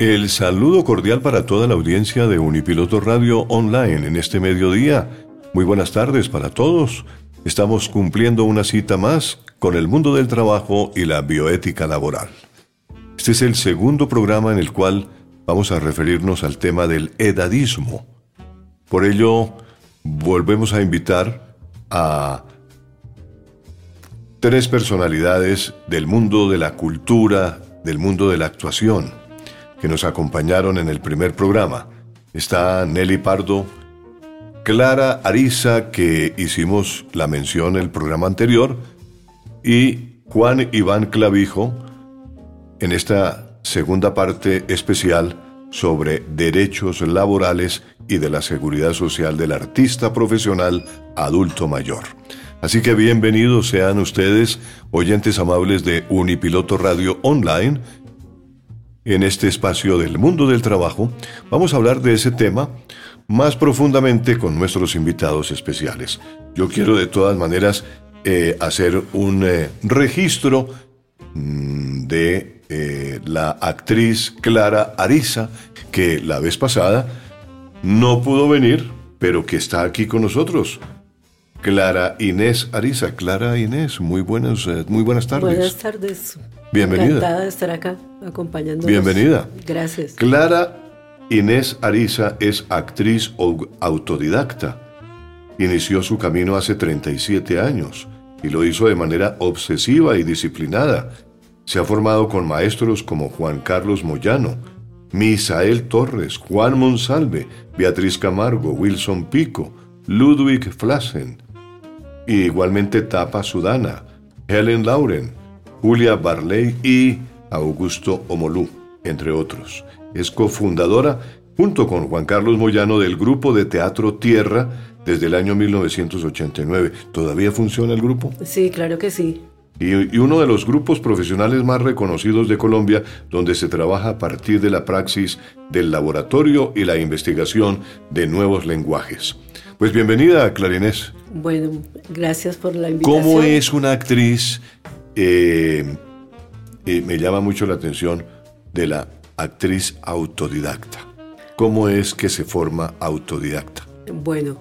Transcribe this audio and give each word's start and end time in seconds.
El 0.00 0.30
saludo 0.30 0.82
cordial 0.82 1.20
para 1.20 1.44
toda 1.44 1.66
la 1.66 1.74
audiencia 1.74 2.26
de 2.26 2.38
Unipiloto 2.38 3.00
Radio 3.00 3.40
Online 3.50 4.06
en 4.06 4.16
este 4.16 4.40
mediodía. 4.40 5.10
Muy 5.52 5.66
buenas 5.66 5.92
tardes 5.92 6.30
para 6.30 6.48
todos. 6.48 7.04
Estamos 7.44 7.90
cumpliendo 7.90 8.44
una 8.44 8.64
cita 8.64 8.96
más 8.96 9.40
con 9.58 9.76
el 9.76 9.88
mundo 9.88 10.14
del 10.14 10.26
trabajo 10.26 10.90
y 10.96 11.04
la 11.04 11.20
bioética 11.20 11.86
laboral. 11.86 12.30
Este 13.18 13.32
es 13.32 13.42
el 13.42 13.54
segundo 13.54 14.08
programa 14.08 14.52
en 14.52 14.58
el 14.58 14.72
cual 14.72 15.06
vamos 15.44 15.70
a 15.70 15.80
referirnos 15.80 16.44
al 16.44 16.56
tema 16.56 16.86
del 16.86 17.12
edadismo. 17.18 18.06
Por 18.88 19.04
ello, 19.04 19.52
volvemos 20.02 20.72
a 20.72 20.80
invitar 20.80 21.56
a 21.90 22.44
tres 24.40 24.66
personalidades 24.66 25.74
del 25.88 26.06
mundo 26.06 26.48
de 26.48 26.56
la 26.56 26.76
cultura, 26.76 27.60
del 27.84 27.98
mundo 27.98 28.30
de 28.30 28.38
la 28.38 28.46
actuación 28.46 29.19
que 29.80 29.88
nos 29.88 30.04
acompañaron 30.04 30.78
en 30.78 30.88
el 30.88 31.00
primer 31.00 31.34
programa. 31.34 31.88
Está 32.32 32.86
Nelly 32.86 33.18
Pardo, 33.18 33.66
Clara 34.62 35.20
Ariza, 35.24 35.90
que 35.90 36.34
hicimos 36.36 37.06
la 37.12 37.26
mención 37.26 37.76
en 37.76 37.82
el 37.82 37.90
programa 37.90 38.26
anterior, 38.26 38.76
y 39.64 40.20
Juan 40.26 40.68
Iván 40.72 41.06
Clavijo, 41.06 41.74
en 42.78 42.92
esta 42.92 43.58
segunda 43.62 44.14
parte 44.14 44.64
especial 44.68 45.36
sobre 45.70 46.20
derechos 46.20 47.00
laborales 47.00 47.82
y 48.08 48.18
de 48.18 48.30
la 48.30 48.42
seguridad 48.42 48.92
social 48.92 49.36
del 49.36 49.52
artista 49.52 50.12
profesional 50.12 50.84
adulto 51.16 51.68
mayor. 51.68 52.04
Así 52.62 52.82
que 52.82 52.94
bienvenidos 52.94 53.68
sean 53.68 53.98
ustedes, 53.98 54.58
oyentes 54.90 55.38
amables 55.38 55.82
de 55.82 56.04
Unipiloto 56.10 56.76
Radio 56.76 57.18
Online, 57.22 57.80
en 59.14 59.22
este 59.22 59.48
espacio 59.48 59.98
del 59.98 60.18
mundo 60.18 60.46
del 60.46 60.62
trabajo, 60.62 61.12
vamos 61.50 61.74
a 61.74 61.76
hablar 61.76 62.00
de 62.00 62.14
ese 62.14 62.30
tema 62.30 62.70
más 63.26 63.56
profundamente 63.56 64.38
con 64.38 64.58
nuestros 64.58 64.94
invitados 64.94 65.50
especiales. 65.50 66.20
Yo 66.54 66.68
quiero 66.68 66.96
de 66.96 67.06
todas 67.06 67.36
maneras 67.36 67.84
eh, 68.24 68.56
hacer 68.60 69.00
un 69.12 69.44
eh, 69.44 69.70
registro 69.82 70.68
mm, 71.34 72.06
de 72.06 72.62
eh, 72.68 73.20
la 73.24 73.50
actriz 73.50 74.34
Clara 74.40 74.94
Ariza, 74.98 75.48
que 75.90 76.20
la 76.20 76.38
vez 76.38 76.58
pasada 76.58 77.08
no 77.82 78.22
pudo 78.22 78.48
venir, 78.48 78.90
pero 79.18 79.46
que 79.46 79.56
está 79.56 79.82
aquí 79.82 80.06
con 80.06 80.22
nosotros. 80.22 80.80
Clara 81.62 82.16
Inés 82.18 82.68
Ariza. 82.72 83.14
Clara 83.16 83.58
Inés, 83.58 84.00
muy 84.00 84.22
buenas, 84.22 84.66
muy 84.88 85.02
buenas 85.02 85.26
tardes. 85.26 85.56
Buenas 85.56 85.76
tardes. 85.76 86.38
Bienvenida. 86.72 87.06
Encantada 87.06 87.40
de 87.40 87.48
estar 87.48 87.70
acá 87.70 87.96
acompañándonos. 88.24 88.86
Bienvenida. 88.86 89.48
Gracias. 89.66 90.12
Clara 90.12 90.76
Inés 91.28 91.78
Ariza 91.80 92.36
es 92.40 92.64
actriz 92.68 93.32
autodidacta. 93.80 94.80
Inició 95.58 96.02
su 96.02 96.16
camino 96.16 96.56
hace 96.56 96.74
37 96.74 97.60
años 97.60 98.08
y 98.42 98.48
lo 98.48 98.64
hizo 98.64 98.86
de 98.86 98.94
manera 98.94 99.36
obsesiva 99.40 100.16
y 100.16 100.22
disciplinada. 100.22 101.10
Se 101.64 101.78
ha 101.78 101.84
formado 101.84 102.28
con 102.28 102.46
maestros 102.46 103.02
como 103.02 103.28
Juan 103.28 103.60
Carlos 103.60 104.02
Moyano, 104.02 104.56
Misael 105.12 105.88
Torres, 105.88 106.36
Juan 106.36 106.78
Monsalve, 106.78 107.48
Beatriz 107.76 108.16
Camargo, 108.16 108.70
Wilson 108.70 109.24
Pico, 109.24 109.72
Ludwig 110.06 110.72
Flassen, 110.72 111.42
y 112.26 112.42
igualmente 112.42 113.02
Tapa 113.02 113.42
Sudana, 113.42 114.04
Helen 114.48 114.84
Lauren, 114.84 115.39
Julia 115.80 116.16
Barley 116.16 116.76
y 116.82 117.18
Augusto 117.50 118.24
Omolú, 118.28 118.68
entre 119.04 119.30
otros. 119.30 119.84
Es 120.14 120.30
cofundadora, 120.30 121.20
junto 121.56 121.86
con 121.86 122.08
Juan 122.08 122.26
Carlos 122.26 122.58
Moyano, 122.58 122.98
del 122.98 123.16
grupo 123.16 123.52
de 123.52 123.64
teatro 123.64 124.14
Tierra 124.14 124.68
desde 125.04 125.26
el 125.26 125.34
año 125.34 125.54
1989. 125.54 126.92
¿Todavía 127.12 127.50
funciona 127.50 127.94
el 127.94 128.00
grupo? 128.00 128.30
Sí, 128.44 128.70
claro 128.70 128.98
que 128.98 129.10
sí. 129.10 129.42
Y, 129.78 130.18
uno 130.18 130.38
de 130.40 130.46
los 130.46 130.66
grupos 130.66 131.00
profesionales 131.00 131.64
más 131.64 131.80
reconocidos 131.80 132.48
de 132.48 132.58
Colombia, 132.58 133.02
donde 133.30 133.54
se 133.54 133.68
trabaja 133.68 134.10
a 134.10 134.18
partir 134.18 134.60
de 134.60 134.68
la 134.68 134.84
praxis 134.84 135.38
del 135.70 135.90
laboratorio 135.90 136.74
y 136.76 136.84
la 136.84 136.98
investigación 136.98 137.80
de 138.10 138.26
nuevos 138.26 138.66
lenguajes. 138.66 139.36
Pues 139.78 139.94
bienvenida, 139.94 140.52
Clarinés. 140.52 141.14
Bueno, 141.32 141.70
gracias 142.10 142.56
por 142.56 142.76
la 142.76 142.90
invitación. 142.90 143.22
¿Cómo 143.22 143.42
es 143.42 143.72
una 143.72 143.92
actriz 143.92 144.60
eh, 145.16 145.84
me 146.84 147.18
llama 147.18 147.40
mucho 147.40 147.66
la 147.66 147.74
atención 147.74 148.24
de 148.72 148.86
la 148.86 149.08
actriz 149.36 149.96
autodidacta. 150.02 150.98
¿Cómo 151.56 151.88
es 151.88 152.14
que 152.14 152.28
se 152.28 152.44
forma 152.44 152.94
autodidacta? 153.00 153.86
Bueno, 154.12 154.58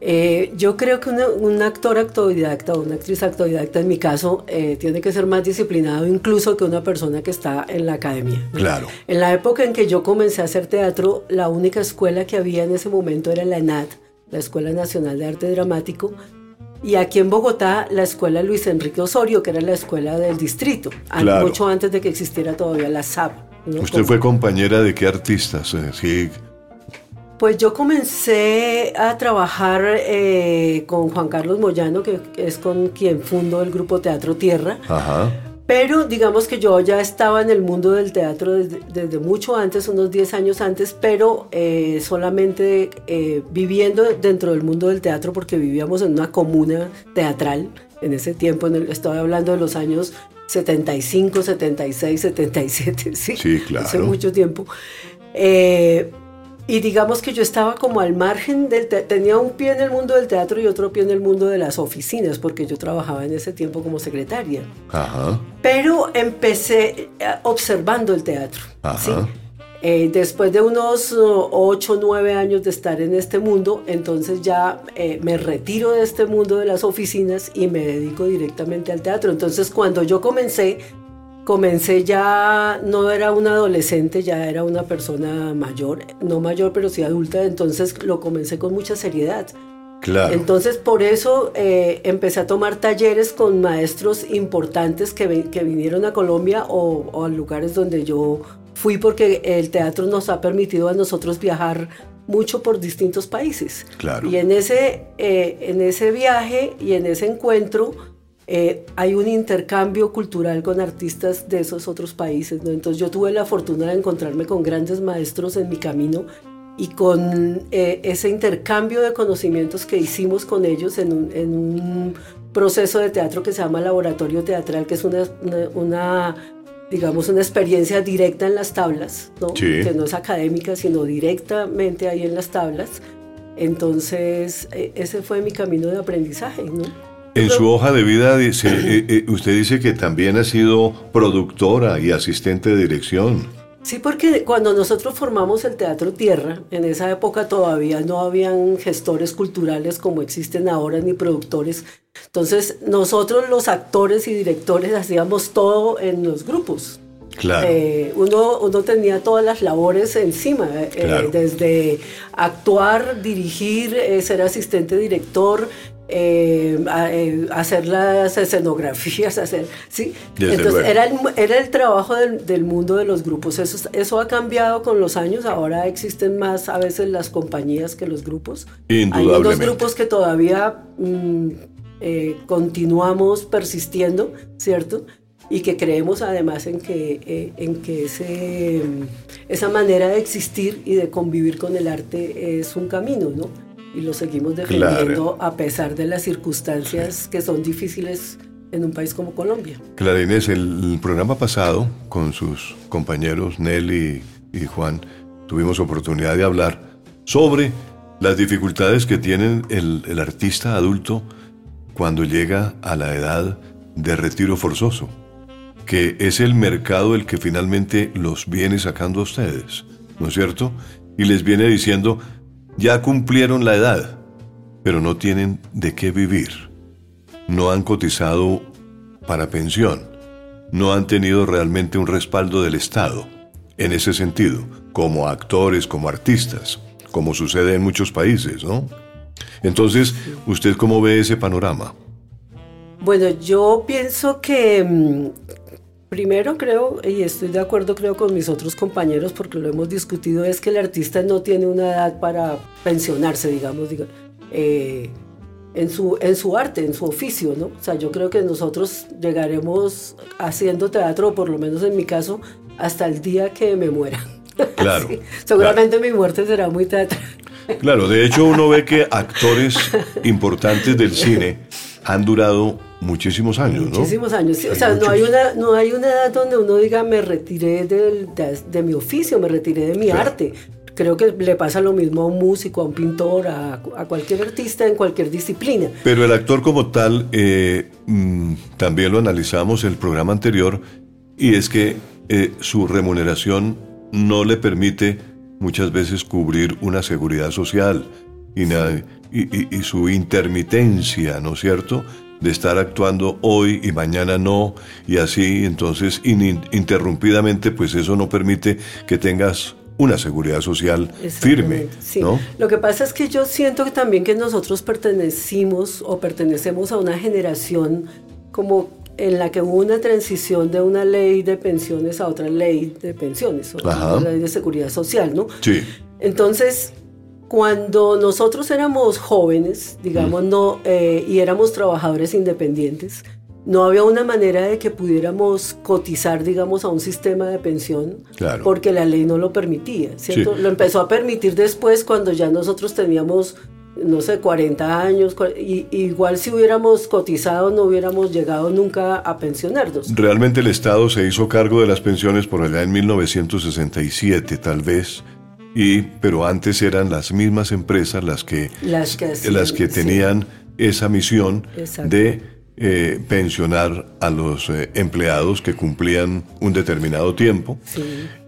eh, 0.00 0.52
yo 0.56 0.76
creo 0.76 1.00
que 1.00 1.10
un 1.10 1.62
actor 1.62 1.98
autodidacta 1.98 2.74
o 2.74 2.82
una 2.82 2.96
actriz 2.96 3.22
autodidacta, 3.22 3.80
en 3.80 3.88
mi 3.88 3.98
caso, 3.98 4.44
eh, 4.46 4.76
tiene 4.76 5.00
que 5.00 5.12
ser 5.12 5.26
más 5.26 5.42
disciplinado 5.44 6.06
incluso 6.06 6.56
que 6.56 6.64
una 6.64 6.82
persona 6.82 7.22
que 7.22 7.30
está 7.30 7.64
en 7.68 7.86
la 7.86 7.94
academia. 7.94 8.38
Claro. 8.52 8.88
En 9.08 9.20
la 9.20 9.32
época 9.32 9.64
en 9.64 9.72
que 9.72 9.86
yo 9.86 10.02
comencé 10.02 10.42
a 10.42 10.44
hacer 10.44 10.66
teatro, 10.66 11.24
la 11.28 11.48
única 11.48 11.80
escuela 11.80 12.26
que 12.26 12.36
había 12.36 12.64
en 12.64 12.74
ese 12.74 12.88
momento 12.88 13.30
era 13.30 13.44
la 13.44 13.58
ENAD, 13.58 13.86
la 14.30 14.38
Escuela 14.38 14.70
Nacional 14.70 15.18
de 15.18 15.26
Arte 15.26 15.50
Dramático, 15.50 16.12
y 16.82 16.94
aquí 16.94 17.18
en 17.18 17.30
Bogotá, 17.30 17.86
la 17.90 18.02
escuela 18.02 18.42
Luis 18.42 18.66
Enrique 18.66 19.00
Osorio, 19.00 19.42
que 19.42 19.50
era 19.50 19.60
la 19.60 19.72
escuela 19.72 20.18
del 20.18 20.36
distrito, 20.36 20.90
mucho 21.42 21.66
antes 21.66 21.90
de 21.90 22.00
que 22.00 22.08
existiera 22.08 22.56
todavía 22.56 22.88
la 22.88 23.02
SAP. 23.02 23.32
¿Usted 23.66 24.04
fue 24.04 24.20
compañera 24.20 24.80
de 24.80 24.94
qué 24.94 25.06
artistas? 25.06 25.74
Sí. 25.92 26.30
Pues 27.38 27.58
yo 27.58 27.74
comencé 27.74 28.94
a 28.96 29.18
trabajar 29.18 29.82
eh, 29.84 30.84
con 30.86 31.10
Juan 31.10 31.28
Carlos 31.28 31.58
Moyano, 31.58 32.02
que 32.02 32.20
es 32.36 32.58
con 32.58 32.88
quien 32.88 33.20
fundo 33.20 33.60
el 33.62 33.70
grupo 33.70 34.00
Teatro 34.00 34.36
Tierra. 34.36 34.78
Ajá. 34.88 35.30
Pero 35.66 36.04
digamos 36.04 36.46
que 36.46 36.60
yo 36.60 36.78
ya 36.80 37.00
estaba 37.00 37.42
en 37.42 37.50
el 37.50 37.60
mundo 37.60 37.90
del 37.92 38.12
teatro 38.12 38.54
desde, 38.54 39.18
mucho 39.18 39.56
antes, 39.56 39.88
unos 39.88 40.10
10 40.12 40.34
años 40.34 40.60
antes, 40.60 40.96
pero 40.98 41.48
eh, 41.50 42.00
solamente 42.00 42.90
eh, 43.08 43.42
viviendo 43.50 44.04
dentro 44.04 44.52
del 44.52 44.62
mundo 44.62 44.88
del 44.88 45.00
teatro 45.00 45.32
porque 45.32 45.56
vivíamos 45.56 46.02
en 46.02 46.12
una 46.12 46.30
comuna 46.30 46.88
teatral 47.14 47.68
en 48.00 48.12
ese 48.12 48.34
tiempo, 48.34 48.68
en 48.68 48.90
estoy 48.90 49.18
hablando 49.18 49.52
de 49.52 49.58
los 49.58 49.74
años 49.74 50.12
75, 50.46 51.42
76, 51.42 52.20
77, 52.20 53.16
sí, 53.16 53.36
sí 53.36 53.60
claro. 53.66 53.86
hace 53.86 53.98
mucho 53.98 54.30
tiempo. 54.30 54.66
Eh, 55.34 56.12
y 56.66 56.80
digamos 56.80 57.22
que 57.22 57.32
yo 57.32 57.42
estaba 57.42 57.76
como 57.76 58.00
al 58.00 58.14
margen 58.14 58.68
del 58.68 58.88
tenía 58.88 59.38
un 59.38 59.50
pie 59.50 59.72
en 59.72 59.80
el 59.80 59.90
mundo 59.90 60.14
del 60.14 60.26
teatro 60.26 60.60
y 60.60 60.66
otro 60.66 60.92
pie 60.92 61.04
en 61.04 61.10
el 61.10 61.20
mundo 61.20 61.46
de 61.46 61.58
las 61.58 61.78
oficinas, 61.78 62.38
porque 62.38 62.66
yo 62.66 62.76
trabajaba 62.76 63.24
en 63.24 63.32
ese 63.32 63.52
tiempo 63.52 63.82
como 63.82 63.98
secretaria. 63.98 64.62
Ajá. 64.90 65.40
Pero 65.62 66.10
empecé 66.14 67.10
eh, 67.18 67.26
observando 67.44 68.14
el 68.14 68.24
teatro. 68.24 68.62
Ajá. 68.82 69.28
Eh, 69.82 70.10
después 70.12 70.52
de 70.52 70.60
unos 70.62 71.14
8 71.16 71.92
o 71.92 71.96
9 71.96 72.34
años 72.34 72.64
de 72.64 72.70
estar 72.70 73.00
en 73.00 73.14
este 73.14 73.38
mundo, 73.38 73.84
entonces 73.86 74.42
ya 74.42 74.82
eh, 74.96 75.20
me 75.22 75.36
retiro 75.36 75.92
de 75.92 76.02
este 76.02 76.26
mundo 76.26 76.56
de 76.56 76.64
las 76.64 76.82
oficinas 76.82 77.52
y 77.54 77.68
me 77.68 77.80
dedico 77.86 78.24
directamente 78.24 78.90
al 78.90 79.02
teatro. 79.02 79.30
Entonces 79.30 79.70
cuando 79.70 80.02
yo 80.02 80.20
comencé, 80.20 80.78
comencé 81.46 82.02
ya, 82.02 82.80
no 82.84 83.08
era 83.08 83.30
una 83.30 83.52
adolescente, 83.52 84.24
ya 84.24 84.48
era 84.48 84.64
una 84.64 84.82
persona 84.82 85.54
mayor, 85.54 86.00
no 86.20 86.40
mayor, 86.40 86.72
pero 86.72 86.88
sí 86.88 87.04
adulta, 87.04 87.44
entonces 87.44 88.02
lo 88.02 88.18
comencé 88.18 88.58
con 88.58 88.74
mucha 88.74 88.96
seriedad. 88.96 89.46
Claro. 90.00 90.34
Entonces, 90.34 90.76
por 90.76 91.04
eso 91.04 91.52
eh, 91.54 92.00
empecé 92.02 92.40
a 92.40 92.48
tomar 92.48 92.76
talleres 92.76 93.32
con 93.32 93.60
maestros 93.60 94.28
importantes 94.28 95.14
que, 95.14 95.44
que 95.44 95.62
vinieron 95.62 96.04
a 96.04 96.12
Colombia 96.12 96.64
o, 96.68 97.06
o, 97.12 97.24
a 97.24 97.28
lugares 97.28 97.74
donde 97.74 98.02
yo 98.02 98.40
fui, 98.74 98.98
porque 98.98 99.40
el 99.44 99.70
teatro 99.70 100.06
nos 100.06 100.28
ha 100.28 100.40
permitido 100.40 100.88
a 100.88 100.94
nosotros 100.94 101.38
viajar 101.38 101.88
mucho 102.26 102.60
por 102.60 102.80
distintos 102.80 103.28
países. 103.28 103.86
Claro. 103.98 104.28
Y 104.28 104.36
en 104.36 104.50
ese, 104.50 105.04
eh, 105.16 105.58
en 105.60 105.80
ese 105.80 106.10
viaje 106.10 106.74
y 106.80 106.94
en 106.94 107.06
ese 107.06 107.26
encuentro, 107.26 108.15
eh, 108.48 108.86
hay 108.94 109.14
un 109.14 109.26
intercambio 109.26 110.12
cultural 110.12 110.62
con 110.62 110.80
artistas 110.80 111.48
de 111.48 111.60
esos 111.60 111.88
otros 111.88 112.14
países. 112.14 112.62
¿no? 112.62 112.70
Entonces 112.70 113.00
yo 113.00 113.10
tuve 113.10 113.32
la 113.32 113.44
fortuna 113.44 113.86
de 113.86 113.94
encontrarme 113.98 114.46
con 114.46 114.62
grandes 114.62 115.00
maestros 115.00 115.56
en 115.56 115.68
mi 115.68 115.78
camino 115.78 116.26
y 116.78 116.88
con 116.88 117.62
eh, 117.70 118.00
ese 118.04 118.28
intercambio 118.28 119.00
de 119.00 119.12
conocimientos 119.12 119.86
que 119.86 119.96
hicimos 119.96 120.44
con 120.44 120.64
ellos 120.64 120.98
en 120.98 121.12
un, 121.12 121.32
en 121.32 121.54
un, 121.54 122.14
proceso 122.52 123.00
de 123.00 123.10
teatro 123.10 123.42
que 123.42 123.52
se 123.52 123.60
llama 123.60 123.82
laboratorio 123.82 124.42
teatral, 124.42 124.86
que 124.86 124.94
es 124.94 125.04
una, 125.04 125.24
una, 125.74 126.34
digamos, 126.90 127.28
una 127.28 127.42
experiencia 127.42 128.00
directa 128.00 128.46
en 128.46 128.54
las 128.54 128.72
tablas, 128.72 129.30
¿no? 129.42 129.52
que 129.52 129.92
no 129.94 130.04
es 130.04 130.14
académica, 130.14 130.74
sino 130.74 131.04
directamente 131.04 132.08
ahí 132.08 132.22
en 132.22 132.34
las 132.34 132.48
tablas. 132.48 133.02
Entonces, 133.58 134.68
e, 134.72 134.90
ese 134.94 135.20
fue 135.20 135.42
mi 135.42 135.50
camino 135.50 135.88
de 135.88 135.98
aprendizaje. 135.98 136.62
¿no? 136.62 136.84
En 137.36 137.50
su 137.50 137.68
hoja 137.68 137.92
de 137.92 138.02
vida 138.02 138.38
dice, 138.38 138.68
eh, 138.68 139.04
eh, 139.08 139.24
usted 139.28 139.52
dice 139.52 139.78
que 139.78 139.92
también 139.92 140.38
ha 140.38 140.44
sido 140.44 140.94
productora 141.12 142.00
y 142.00 142.10
asistente 142.10 142.70
de 142.70 142.76
dirección. 142.76 143.46
Sí, 143.82 143.98
porque 143.98 144.42
cuando 144.44 144.72
nosotros 144.72 145.14
formamos 145.14 145.66
el 145.66 145.76
Teatro 145.76 146.14
Tierra, 146.14 146.62
en 146.70 146.86
esa 146.86 147.10
época 147.10 147.46
todavía 147.46 148.00
no 148.00 148.20
habían 148.20 148.78
gestores 148.78 149.34
culturales 149.34 149.98
como 149.98 150.22
existen 150.22 150.70
ahora, 150.70 151.00
ni 151.00 151.12
productores. 151.12 151.84
Entonces, 152.24 152.78
nosotros 152.86 153.50
los 153.50 153.68
actores 153.68 154.26
y 154.28 154.34
directores 154.34 154.94
hacíamos 154.94 155.50
todo 155.50 156.00
en 156.00 156.24
los 156.24 156.46
grupos. 156.46 157.00
Claro. 157.36 157.68
Eh, 157.68 158.14
uno, 158.16 158.60
uno 158.60 158.82
tenía 158.82 159.20
todas 159.20 159.44
las 159.44 159.60
labores 159.60 160.16
encima, 160.16 160.68
desde 161.30 162.00
actuar, 162.32 163.20
dirigir, 163.20 163.94
ser 164.22 164.40
asistente 164.40 164.96
director, 164.96 165.68
eh, 166.08 166.78
eh, 167.10 167.48
hacer 167.50 167.86
las 167.86 168.38
escenografías, 168.38 169.38
hacer, 169.38 169.66
¿sí? 169.88 170.14
Entonces 170.38 170.86
era 170.86 171.04
el, 171.04 171.18
era 171.36 171.58
el 171.58 171.70
trabajo 171.70 172.14
del, 172.14 172.64
mundo 172.64 172.96
de 172.96 173.04
los 173.04 173.24
grupos. 173.24 173.58
Eso, 173.58 173.88
eso 173.92 174.20
ha 174.20 174.28
cambiado 174.28 174.82
con 174.82 175.00
los 175.00 175.16
años. 175.16 175.46
Ahora 175.46 175.86
existen 175.88 176.38
más 176.38 176.68
a 176.68 176.78
veces 176.78 177.08
las 177.08 177.28
compañías 177.28 177.96
que 177.96 178.06
los 178.06 178.22
grupos. 178.22 178.68
Hay 178.88 179.26
unos 179.26 179.58
grupos 179.58 179.96
que 179.96 180.06
todavía 180.06 180.84
mm, 180.98 181.48
eh, 182.00 182.36
continuamos 182.46 183.44
persistiendo, 183.44 184.32
¿cierto? 184.58 185.06
Y 185.50 185.60
que 185.60 185.76
creemos 185.76 186.22
además 186.22 186.66
en 186.66 186.80
que, 186.80 187.52
en 187.56 187.82
que 187.82 188.04
ese, 188.04 188.82
esa 189.48 189.68
manera 189.68 190.08
de 190.08 190.18
existir 190.18 190.82
y 190.84 190.94
de 190.94 191.10
convivir 191.10 191.58
con 191.58 191.76
el 191.76 191.88
arte 191.88 192.58
es 192.58 192.76
un 192.76 192.88
camino, 192.88 193.30
¿no? 193.30 193.65
Y 193.96 194.02
lo 194.02 194.12
seguimos 194.12 194.54
defendiendo 194.54 195.38
a 195.40 195.56
pesar 195.56 195.94
de 195.94 196.06
las 196.06 196.22
circunstancias 196.22 197.28
que 197.28 197.40
son 197.40 197.62
difíciles 197.62 198.38
en 198.70 198.84
un 198.84 198.92
país 198.92 199.14
como 199.14 199.34
Colombia. 199.34 199.80
Claro, 199.94 200.20
Inés, 200.20 200.50
el 200.50 200.98
programa 201.00 201.38
pasado 201.38 201.88
con 202.10 202.34
sus 202.34 202.76
compañeros 202.90 203.58
Nelly 203.58 204.22
y 204.52 204.66
Juan 204.66 205.00
tuvimos 205.46 205.80
oportunidad 205.80 206.36
de 206.36 206.44
hablar 206.44 206.78
sobre 207.24 207.72
las 208.20 208.36
dificultades 208.36 209.06
que 209.06 209.16
tiene 209.16 209.62
el, 209.70 210.02
el 210.06 210.18
artista 210.18 210.76
adulto 210.76 211.22
cuando 211.94 212.24
llega 212.24 212.74
a 212.82 212.96
la 212.96 213.14
edad 213.14 213.58
de 213.94 214.14
retiro 214.14 214.58
forzoso, 214.58 215.08
que 215.86 216.16
es 216.20 216.40
el 216.40 216.54
mercado 216.54 217.14
el 217.14 217.24
que 217.24 217.38
finalmente 217.38 218.12
los 218.14 218.46
viene 218.46 218.78
sacando 218.78 219.20
a 219.20 219.22
ustedes, 219.22 219.86
¿no 220.20 220.28
es 220.28 220.34
cierto? 220.34 220.72
Y 221.16 221.24
les 221.24 221.44
viene 221.44 221.66
diciendo, 221.66 222.18
ya 222.76 223.02
cumplieron 223.02 223.64
la 223.64 223.74
edad, 223.74 224.18
pero 224.82 225.00
no 225.00 225.16
tienen 225.16 225.60
de 225.72 225.94
qué 225.94 226.10
vivir. 226.10 226.70
No 227.48 227.70
han 227.70 227.82
cotizado 227.82 228.62
para 229.26 229.50
pensión. 229.50 230.02
No 230.72 230.92
han 230.92 231.06
tenido 231.06 231.46
realmente 231.46 231.98
un 231.98 232.06
respaldo 232.06 232.62
del 232.62 232.74
Estado, 232.74 233.26
en 233.78 233.92
ese 233.92 234.12
sentido, 234.12 234.64
como 234.92 235.28
actores, 235.28 235.86
como 235.86 236.08
artistas, 236.08 236.80
como 237.10 237.34
sucede 237.34 237.74
en 237.74 237.82
muchos 237.82 238.10
países, 238.10 238.64
¿no? 238.64 238.88
Entonces, 239.62 240.14
¿usted 240.46 240.76
cómo 240.76 241.00
ve 241.00 241.20
ese 241.20 241.36
panorama? 241.36 241.94
Bueno, 243.00 243.28
yo 243.40 243.84
pienso 243.86 244.40
que 244.40 244.82
mm, 244.82 245.28
Primero 246.08 246.56
creo, 246.56 247.00
y 247.02 247.22
estoy 247.22 247.48
de 247.48 247.58
acuerdo 247.58 247.96
creo 247.96 248.16
con 248.16 248.32
mis 248.32 248.48
otros 248.48 248.76
compañeros 248.76 249.32
porque 249.32 249.58
lo 249.58 249.68
hemos 249.68 249.88
discutido, 249.88 250.44
es 250.44 250.60
que 250.60 250.70
el 250.70 250.76
artista 250.76 251.22
no 251.22 251.42
tiene 251.42 251.66
una 251.66 251.88
edad 251.88 252.20
para 252.20 252.58
pensionarse, 252.84 253.50
digamos, 253.50 253.88
eh, 254.52 255.10
en, 255.74 255.90
su, 255.90 256.16
en 256.20 256.36
su 256.36 256.56
arte, 256.56 256.84
en 256.84 256.94
su 256.94 257.06
oficio, 257.06 257.54
¿no? 257.58 257.66
O 257.66 257.82
sea, 257.82 257.94
yo 257.96 258.12
creo 258.12 258.30
que 258.30 258.40
nosotros 258.42 259.06
llegaremos 259.20 260.14
haciendo 260.38 260.92
teatro, 260.92 261.34
por 261.34 261.48
lo 261.48 261.58
menos 261.58 261.82
en 261.82 261.96
mi 261.96 262.04
caso, 262.04 262.40
hasta 262.78 263.06
el 263.06 263.20
día 263.20 263.52
que 263.52 263.76
me 263.76 263.90
muera. 263.90 264.24
Claro. 264.74 265.08
Seguramente 265.44 265.98
mi 265.98 266.12
muerte 266.12 266.46
será 266.46 266.70
muy 266.70 266.86
teatral. 266.86 267.20
Claro, 267.78 268.08
de 268.08 268.24
hecho 268.24 268.46
uno 268.46 268.70
ve 268.70 268.86
que 268.86 269.06
actores 269.10 269.76
importantes 270.24 270.96
del 270.96 271.12
cine 271.12 271.58
han 272.04 272.24
durado 272.24 272.78
muchísimos 273.00 273.58
años, 273.58 273.84
¿no? 273.84 273.98
Muchísimos 273.98 274.32
años. 274.32 274.58
o 274.70 274.74
sea, 274.74 274.94
no 274.94 275.08
hay, 275.08 275.22
una, 275.22 275.54
no 275.54 275.74
hay 275.74 275.92
una 275.92 276.06
edad 276.06 276.32
donde 276.32 276.56
uno 276.56 276.76
diga 276.76 277.02
me 277.02 277.20
retiré 277.20 277.86
del, 277.86 278.28
de, 278.34 278.82
mi 278.82 278.94
oficio, 278.94 279.38
me 279.38 279.48
retiré 279.48 279.86
de 279.86 279.94
mi 279.96 280.10
arte. 280.10 280.52
Creo 280.94 281.16
que 281.18 281.26
le 281.32 281.56
pasa 281.56 281.82
lo 281.82 281.92
mismo 281.92 282.22
a 282.22 282.26
un 282.26 282.38
músico, 282.38 282.80
a 282.80 282.84
un 282.84 282.94
pintor, 282.94 283.48
a, 283.48 283.74
a 283.74 284.04
cualquier 284.06 284.40
artista 284.40 284.86
en 284.86 284.94
cualquier 284.94 285.30
disciplina. 285.30 285.90
Pero 286.02 286.24
el 286.24 286.32
actor 286.32 286.62
como 286.62 286.86
tal, 286.86 287.28
eh, 287.32 287.90
mm, 288.06 288.54
también 288.78 289.12
lo 289.12 289.18
analizamos 289.18 289.84
en 289.84 289.90
el 289.90 289.96
programa 289.96 290.32
anterior, 290.32 290.80
y 291.36 291.54
es 291.54 291.68
que 291.68 291.96
eh, 292.30 292.52
su 292.60 292.86
remuneración 292.86 293.76
no 294.12 294.44
le 294.44 294.56
permite 294.56 295.18
muchas 295.60 295.92
veces 295.92 296.24
cubrir 296.24 296.78
una 296.80 297.02
seguridad 297.02 297.50
social 297.50 298.06
y, 298.54 298.62
y, 298.62 299.76
y 299.76 299.82
su 299.82 300.08
intermitencia, 300.08 301.40
¿no 301.40 301.52
es 301.52 301.60
cierto? 301.60 302.04
De 302.40 302.50
estar 302.50 302.78
actuando 302.78 303.38
hoy 303.42 303.80
y 303.82 303.92
mañana 303.92 304.38
no, 304.38 304.74
y 305.06 305.18
así, 305.18 305.64
entonces 305.64 306.20
ininterrumpidamente, 306.24 307.70
pues 307.70 307.94
eso 307.94 308.16
no 308.16 308.28
permite 308.28 308.78
que 309.06 309.18
tengas 309.18 309.74
una 309.98 310.18
seguridad 310.18 310.60
social 310.60 311.10
firme. 311.30 311.88
¿no? 312.20 312.38
Lo 312.58 312.68
que 312.68 312.78
pasa 312.78 313.04
es 313.04 313.12
que 313.12 313.28
yo 313.28 313.46
siento 313.46 313.84
que 313.84 313.90
también 313.90 314.24
que 314.24 314.34
nosotros 314.34 314.82
pertenecimos 314.82 316.02
o 316.06 316.20
pertenecemos 316.20 316.92
a 316.92 316.98
una 316.98 317.18
generación 317.18 318.06
como 318.52 318.90
en 319.18 319.38
la 319.38 319.50
que 319.50 319.62
hubo 319.62 319.76
una 319.76 320.00
transición 320.00 320.70
de 320.70 320.82
una 320.82 321.04
ley 321.04 321.42
de 321.42 321.56
pensiones 321.56 322.20
a 322.20 322.28
otra 322.28 322.48
ley 322.48 322.94
de 323.00 323.14
pensiones, 323.14 323.74
o 323.74 323.78
una 323.78 324.30
ley 324.30 324.40
de 324.40 324.48
seguridad 324.48 324.90
social, 324.90 325.34
¿no? 325.34 325.46
Sí. 325.60 325.82
Entonces, 326.20 326.92
cuando 327.48 328.16
nosotros 328.16 328.70
éramos 328.70 329.18
jóvenes, 329.18 329.98
digamos, 330.02 330.42
no, 330.44 330.80
eh, 330.84 331.24
y 331.28 331.38
éramos 331.38 331.72
trabajadores 331.72 332.34
independientes, 332.34 333.24
no 333.66 333.84
había 333.84 334.04
una 334.04 334.24
manera 334.24 334.62
de 334.62 334.78
que 334.78 334.90
pudiéramos 334.90 335.76
cotizar, 335.82 336.44
digamos, 336.44 336.84
a 336.84 336.88
un 336.88 337.00
sistema 337.00 337.46
de 337.46 337.58
pensión, 337.58 338.18
porque 338.62 338.92
la 338.92 339.04
ley 339.04 339.24
no 339.24 339.38
lo 339.38 339.52
permitía, 339.52 340.10
¿cierto? 340.16 340.54
Lo 340.56 340.68
empezó 340.68 341.00
a 341.00 341.08
permitir 341.08 341.54
después 341.56 342.04
cuando 342.04 342.32
ya 342.32 342.48
nosotros 342.48 342.94
teníamos, 342.94 343.56
no 343.96 344.20
sé, 344.20 344.38
40 344.38 345.02
años, 345.02 345.36
y, 345.58 345.86
igual 345.90 346.38
si 346.38 346.50
hubiéramos 346.50 347.08
cotizado 347.08 347.70
no 347.70 347.82
hubiéramos 347.82 348.32
llegado 348.32 348.70
nunca 348.70 349.16
a 349.16 349.36
pensionarnos. 349.36 350.14
Realmente 350.14 350.60
el 350.60 350.68
Estado 350.68 351.08
se 351.10 351.26
hizo 351.26 351.48
cargo 351.48 351.80
de 351.80 351.88
las 351.88 352.00
pensiones 352.00 352.46
por 352.46 352.62
allá 352.62 352.82
en 352.82 352.92
1967, 352.92 354.58
tal 354.58 354.82
vez 354.82 355.24
y, 355.78 356.00
pero 356.00 356.46
antes 356.46 356.80
eran 356.80 357.10
las 357.10 357.32
mismas 357.32 357.70
empresas 357.70 358.24
las 358.24 358.44
que, 358.44 358.70
las 358.82 359.16
que, 359.16 359.88
tenían 359.88 360.46
esa 360.78 361.10
misión 361.10 361.66
de 362.02 362.40
eh, 362.78 363.20
pensionar 363.28 364.06
a 364.20 364.30
los 364.30 364.70
eh, 364.70 364.88
empleados 364.94 365.60
que 365.60 365.74
cumplían 365.74 366.44
un 366.62 366.72
determinado 366.72 367.34
tiempo. 367.34 367.78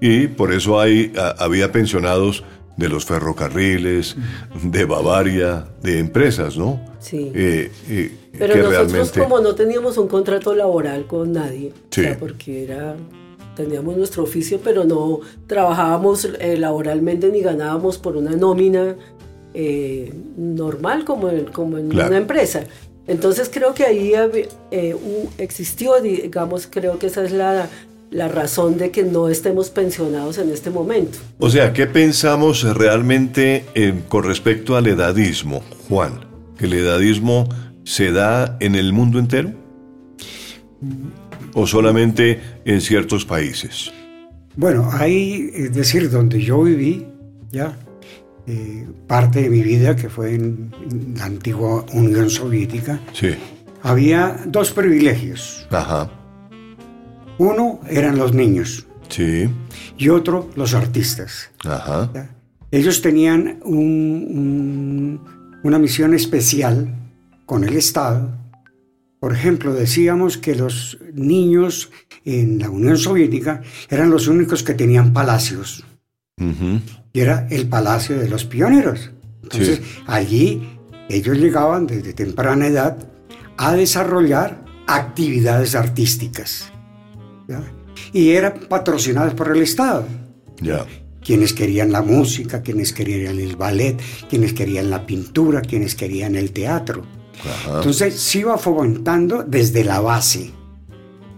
Y 0.00 0.28
por 0.28 0.54
eso 0.54 0.80
hay, 0.80 1.12
había 1.38 1.70
pensionados 1.70 2.44
de 2.78 2.88
los 2.88 3.04
ferrocarriles, 3.04 4.16
de 4.62 4.84
Bavaria, 4.86 5.66
de 5.82 5.98
empresas, 5.98 6.56
¿no? 6.56 6.80
Sí. 6.98 7.30
Eh, 7.34 7.70
eh, 7.90 8.10
Pero 8.38 8.56
nosotros 8.56 9.12
como 9.12 9.40
no 9.40 9.54
teníamos 9.54 9.98
un 9.98 10.08
contrato 10.08 10.54
laboral 10.54 11.06
con 11.06 11.32
nadie, 11.32 11.74
porque 12.18 12.64
era 12.64 12.96
teníamos 13.58 13.96
nuestro 13.96 14.22
oficio, 14.22 14.60
pero 14.62 14.84
no 14.84 15.20
trabajábamos 15.46 16.26
eh, 16.38 16.56
laboralmente 16.56 17.28
ni 17.30 17.42
ganábamos 17.42 17.98
por 17.98 18.16
una 18.16 18.30
nómina 18.30 18.96
normal 20.36 21.04
como 21.04 21.28
en, 21.28 21.46
como 21.46 21.78
en 21.78 21.86
una 21.86 22.16
empresa. 22.16 22.62
Entonces 23.08 23.50
creo 23.52 23.74
que 23.74 23.84
ahí 23.84 24.12
existió, 25.38 26.00
digamos, 26.00 26.68
creo 26.70 26.98
que 27.00 27.08
esa 27.08 27.24
es 27.24 27.32
la, 27.32 27.68
la 28.10 28.28
razón 28.28 28.78
de 28.78 28.90
que 28.92 29.02
no 29.02 29.28
estemos 29.28 29.70
pensionados 29.70 30.38
en 30.38 30.50
este 30.50 30.70
momento. 30.70 31.18
O 31.38 31.50
sea, 31.50 31.72
¿qué 31.72 31.86
pensamos 31.86 32.62
realmente 32.76 33.64
con 34.08 34.22
respecto 34.24 34.76
al 34.76 34.86
edadismo, 34.86 35.62
Juan? 35.88 36.20
¿Que 36.56 36.66
el 36.66 36.74
edadismo 36.74 37.48
se 37.84 38.12
da 38.12 38.56
en 38.60 38.76
el 38.76 38.92
mundo 38.92 39.18
entero? 39.18 39.52
¿O 41.58 41.66
solamente 41.66 42.40
en 42.64 42.80
ciertos 42.80 43.24
países? 43.24 43.90
Bueno, 44.54 44.88
ahí, 44.92 45.50
es 45.52 45.74
decir, 45.74 46.08
donde 46.08 46.40
yo 46.40 46.62
viví, 46.62 47.04
ya, 47.50 47.76
eh, 48.46 48.86
parte 49.08 49.42
de 49.42 49.50
mi 49.50 49.62
vida, 49.62 49.96
que 49.96 50.08
fue 50.08 50.36
en 50.36 50.72
la 51.16 51.24
antigua 51.24 51.84
Unión 51.92 52.30
Soviética, 52.30 53.00
sí. 53.12 53.30
había 53.82 54.40
dos 54.46 54.70
privilegios. 54.70 55.66
Ajá. 55.70 56.08
Uno 57.38 57.80
eran 57.90 58.18
los 58.18 58.34
niños. 58.34 58.86
Sí. 59.08 59.50
Y 59.96 60.10
otro, 60.10 60.50
los 60.54 60.74
artistas. 60.74 61.50
Ajá. 61.64 62.30
Ellos 62.70 63.02
tenían 63.02 63.58
una 63.64 65.78
misión 65.80 66.14
especial 66.14 66.94
con 67.46 67.64
el 67.64 67.74
Estado. 67.74 68.47
Por 69.20 69.32
ejemplo, 69.32 69.74
decíamos 69.74 70.38
que 70.38 70.54
los 70.54 70.98
niños 71.12 71.90
en 72.24 72.58
la 72.58 72.70
Unión 72.70 72.96
Soviética 72.96 73.62
eran 73.90 74.10
los 74.10 74.28
únicos 74.28 74.62
que 74.62 74.74
tenían 74.74 75.12
palacios. 75.12 75.84
Y 77.12 77.20
era 77.20 77.48
el 77.50 77.68
palacio 77.68 78.16
de 78.18 78.28
los 78.28 78.44
pioneros. 78.44 79.10
Entonces, 79.42 79.80
allí 80.06 80.78
ellos 81.08 81.36
llegaban 81.36 81.86
desde 81.86 82.12
temprana 82.12 82.66
edad 82.68 82.96
a 83.56 83.74
desarrollar 83.74 84.64
actividades 84.86 85.74
artísticas. 85.74 86.70
Y 88.12 88.30
eran 88.30 88.60
patrocinados 88.68 89.34
por 89.34 89.54
el 89.54 89.62
Estado. 89.62 90.06
Ya. 90.60 90.86
Quienes 91.20 91.52
querían 91.52 91.90
la 91.90 92.02
música, 92.02 92.62
quienes 92.62 92.92
querían 92.92 93.40
el 93.40 93.56
ballet, 93.56 94.00
quienes 94.30 94.52
querían 94.52 94.90
la 94.90 95.06
pintura, 95.06 95.60
quienes 95.60 95.96
querían 95.96 96.36
el 96.36 96.52
teatro. 96.52 97.17
Entonces 97.66 98.18
se 98.18 98.40
iba 98.40 98.58
fomentando 98.58 99.42
desde 99.42 99.84
la 99.84 100.00
base. 100.00 100.50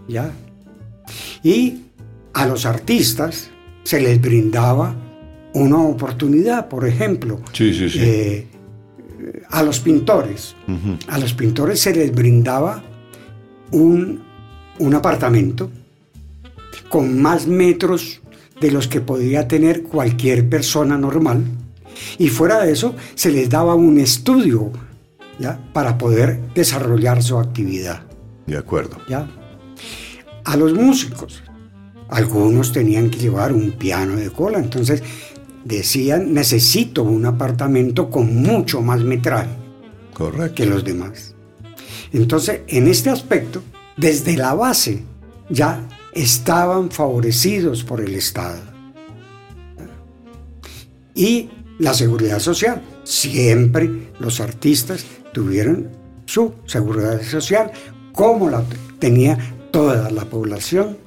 ¿Ya? 0.08 0.32
Y 1.42 1.82
a 2.32 2.46
los 2.46 2.66
artistas 2.66 3.50
se 3.84 4.00
les 4.00 4.20
brindaba 4.20 4.94
una 5.54 5.78
oportunidad, 5.78 6.68
por 6.68 6.86
ejemplo. 6.86 7.40
Sí, 7.52 7.72
sí, 7.74 7.90
sí. 7.90 7.98
Eh, 8.00 8.46
a 9.50 9.62
los 9.62 9.80
pintores. 9.80 10.54
A 11.08 11.18
los 11.18 11.34
pintores 11.34 11.80
se 11.80 11.94
les 11.94 12.12
brindaba 12.12 12.82
un, 13.72 14.22
un 14.78 14.94
apartamento 14.94 15.70
con 16.88 17.20
más 17.20 17.46
metros 17.46 18.20
de 18.60 18.70
los 18.70 18.88
que 18.88 19.00
podía 19.00 19.48
tener 19.48 19.82
cualquier 19.82 20.48
persona 20.48 20.98
normal. 20.98 21.44
Y 22.18 22.28
fuera 22.28 22.60
de 22.64 22.72
eso, 22.72 22.94
se 23.14 23.30
les 23.30 23.48
daba 23.48 23.74
un 23.74 23.98
estudio 23.98 24.70
¿ya? 25.40 25.58
para 25.72 25.98
poder 25.98 26.40
desarrollar 26.54 27.22
su 27.22 27.38
actividad. 27.38 28.02
De 28.46 28.56
acuerdo. 28.56 28.98
¿ya? 29.08 29.28
A 30.44 30.56
los 30.56 30.74
músicos, 30.74 31.42
algunos 32.08 32.72
tenían 32.72 33.10
que 33.10 33.18
llevar 33.18 33.52
un 33.52 33.72
piano 33.72 34.16
de 34.16 34.30
cola, 34.30 34.58
entonces 34.58 35.02
decían, 35.64 36.32
necesito 36.32 37.02
un 37.02 37.26
apartamento 37.26 38.10
con 38.10 38.36
mucho 38.36 38.80
más 38.82 39.00
metraje 39.00 39.50
Correcto. 40.14 40.54
que 40.54 40.66
los 40.66 40.84
demás. 40.84 41.34
Entonces, 42.12 42.60
en 42.66 42.88
este 42.88 43.10
aspecto, 43.10 43.62
desde 43.96 44.36
la 44.36 44.54
base, 44.54 45.04
ya 45.48 45.86
estaban 46.12 46.90
favorecidos 46.90 47.84
por 47.84 48.00
el 48.00 48.14
Estado. 48.14 48.60
Y 51.14 51.50
la 51.78 51.94
seguridad 51.94 52.38
social. 52.38 52.82
Siempre 53.04 54.10
los 54.20 54.40
artistas 54.40 55.04
tuvieron 55.32 55.88
su 56.26 56.54
seguridad 56.66 57.20
social 57.22 57.70
como 58.12 58.50
la 58.50 58.62
tenía 58.98 59.38
toda 59.70 60.10
la 60.10 60.24
población 60.24 60.98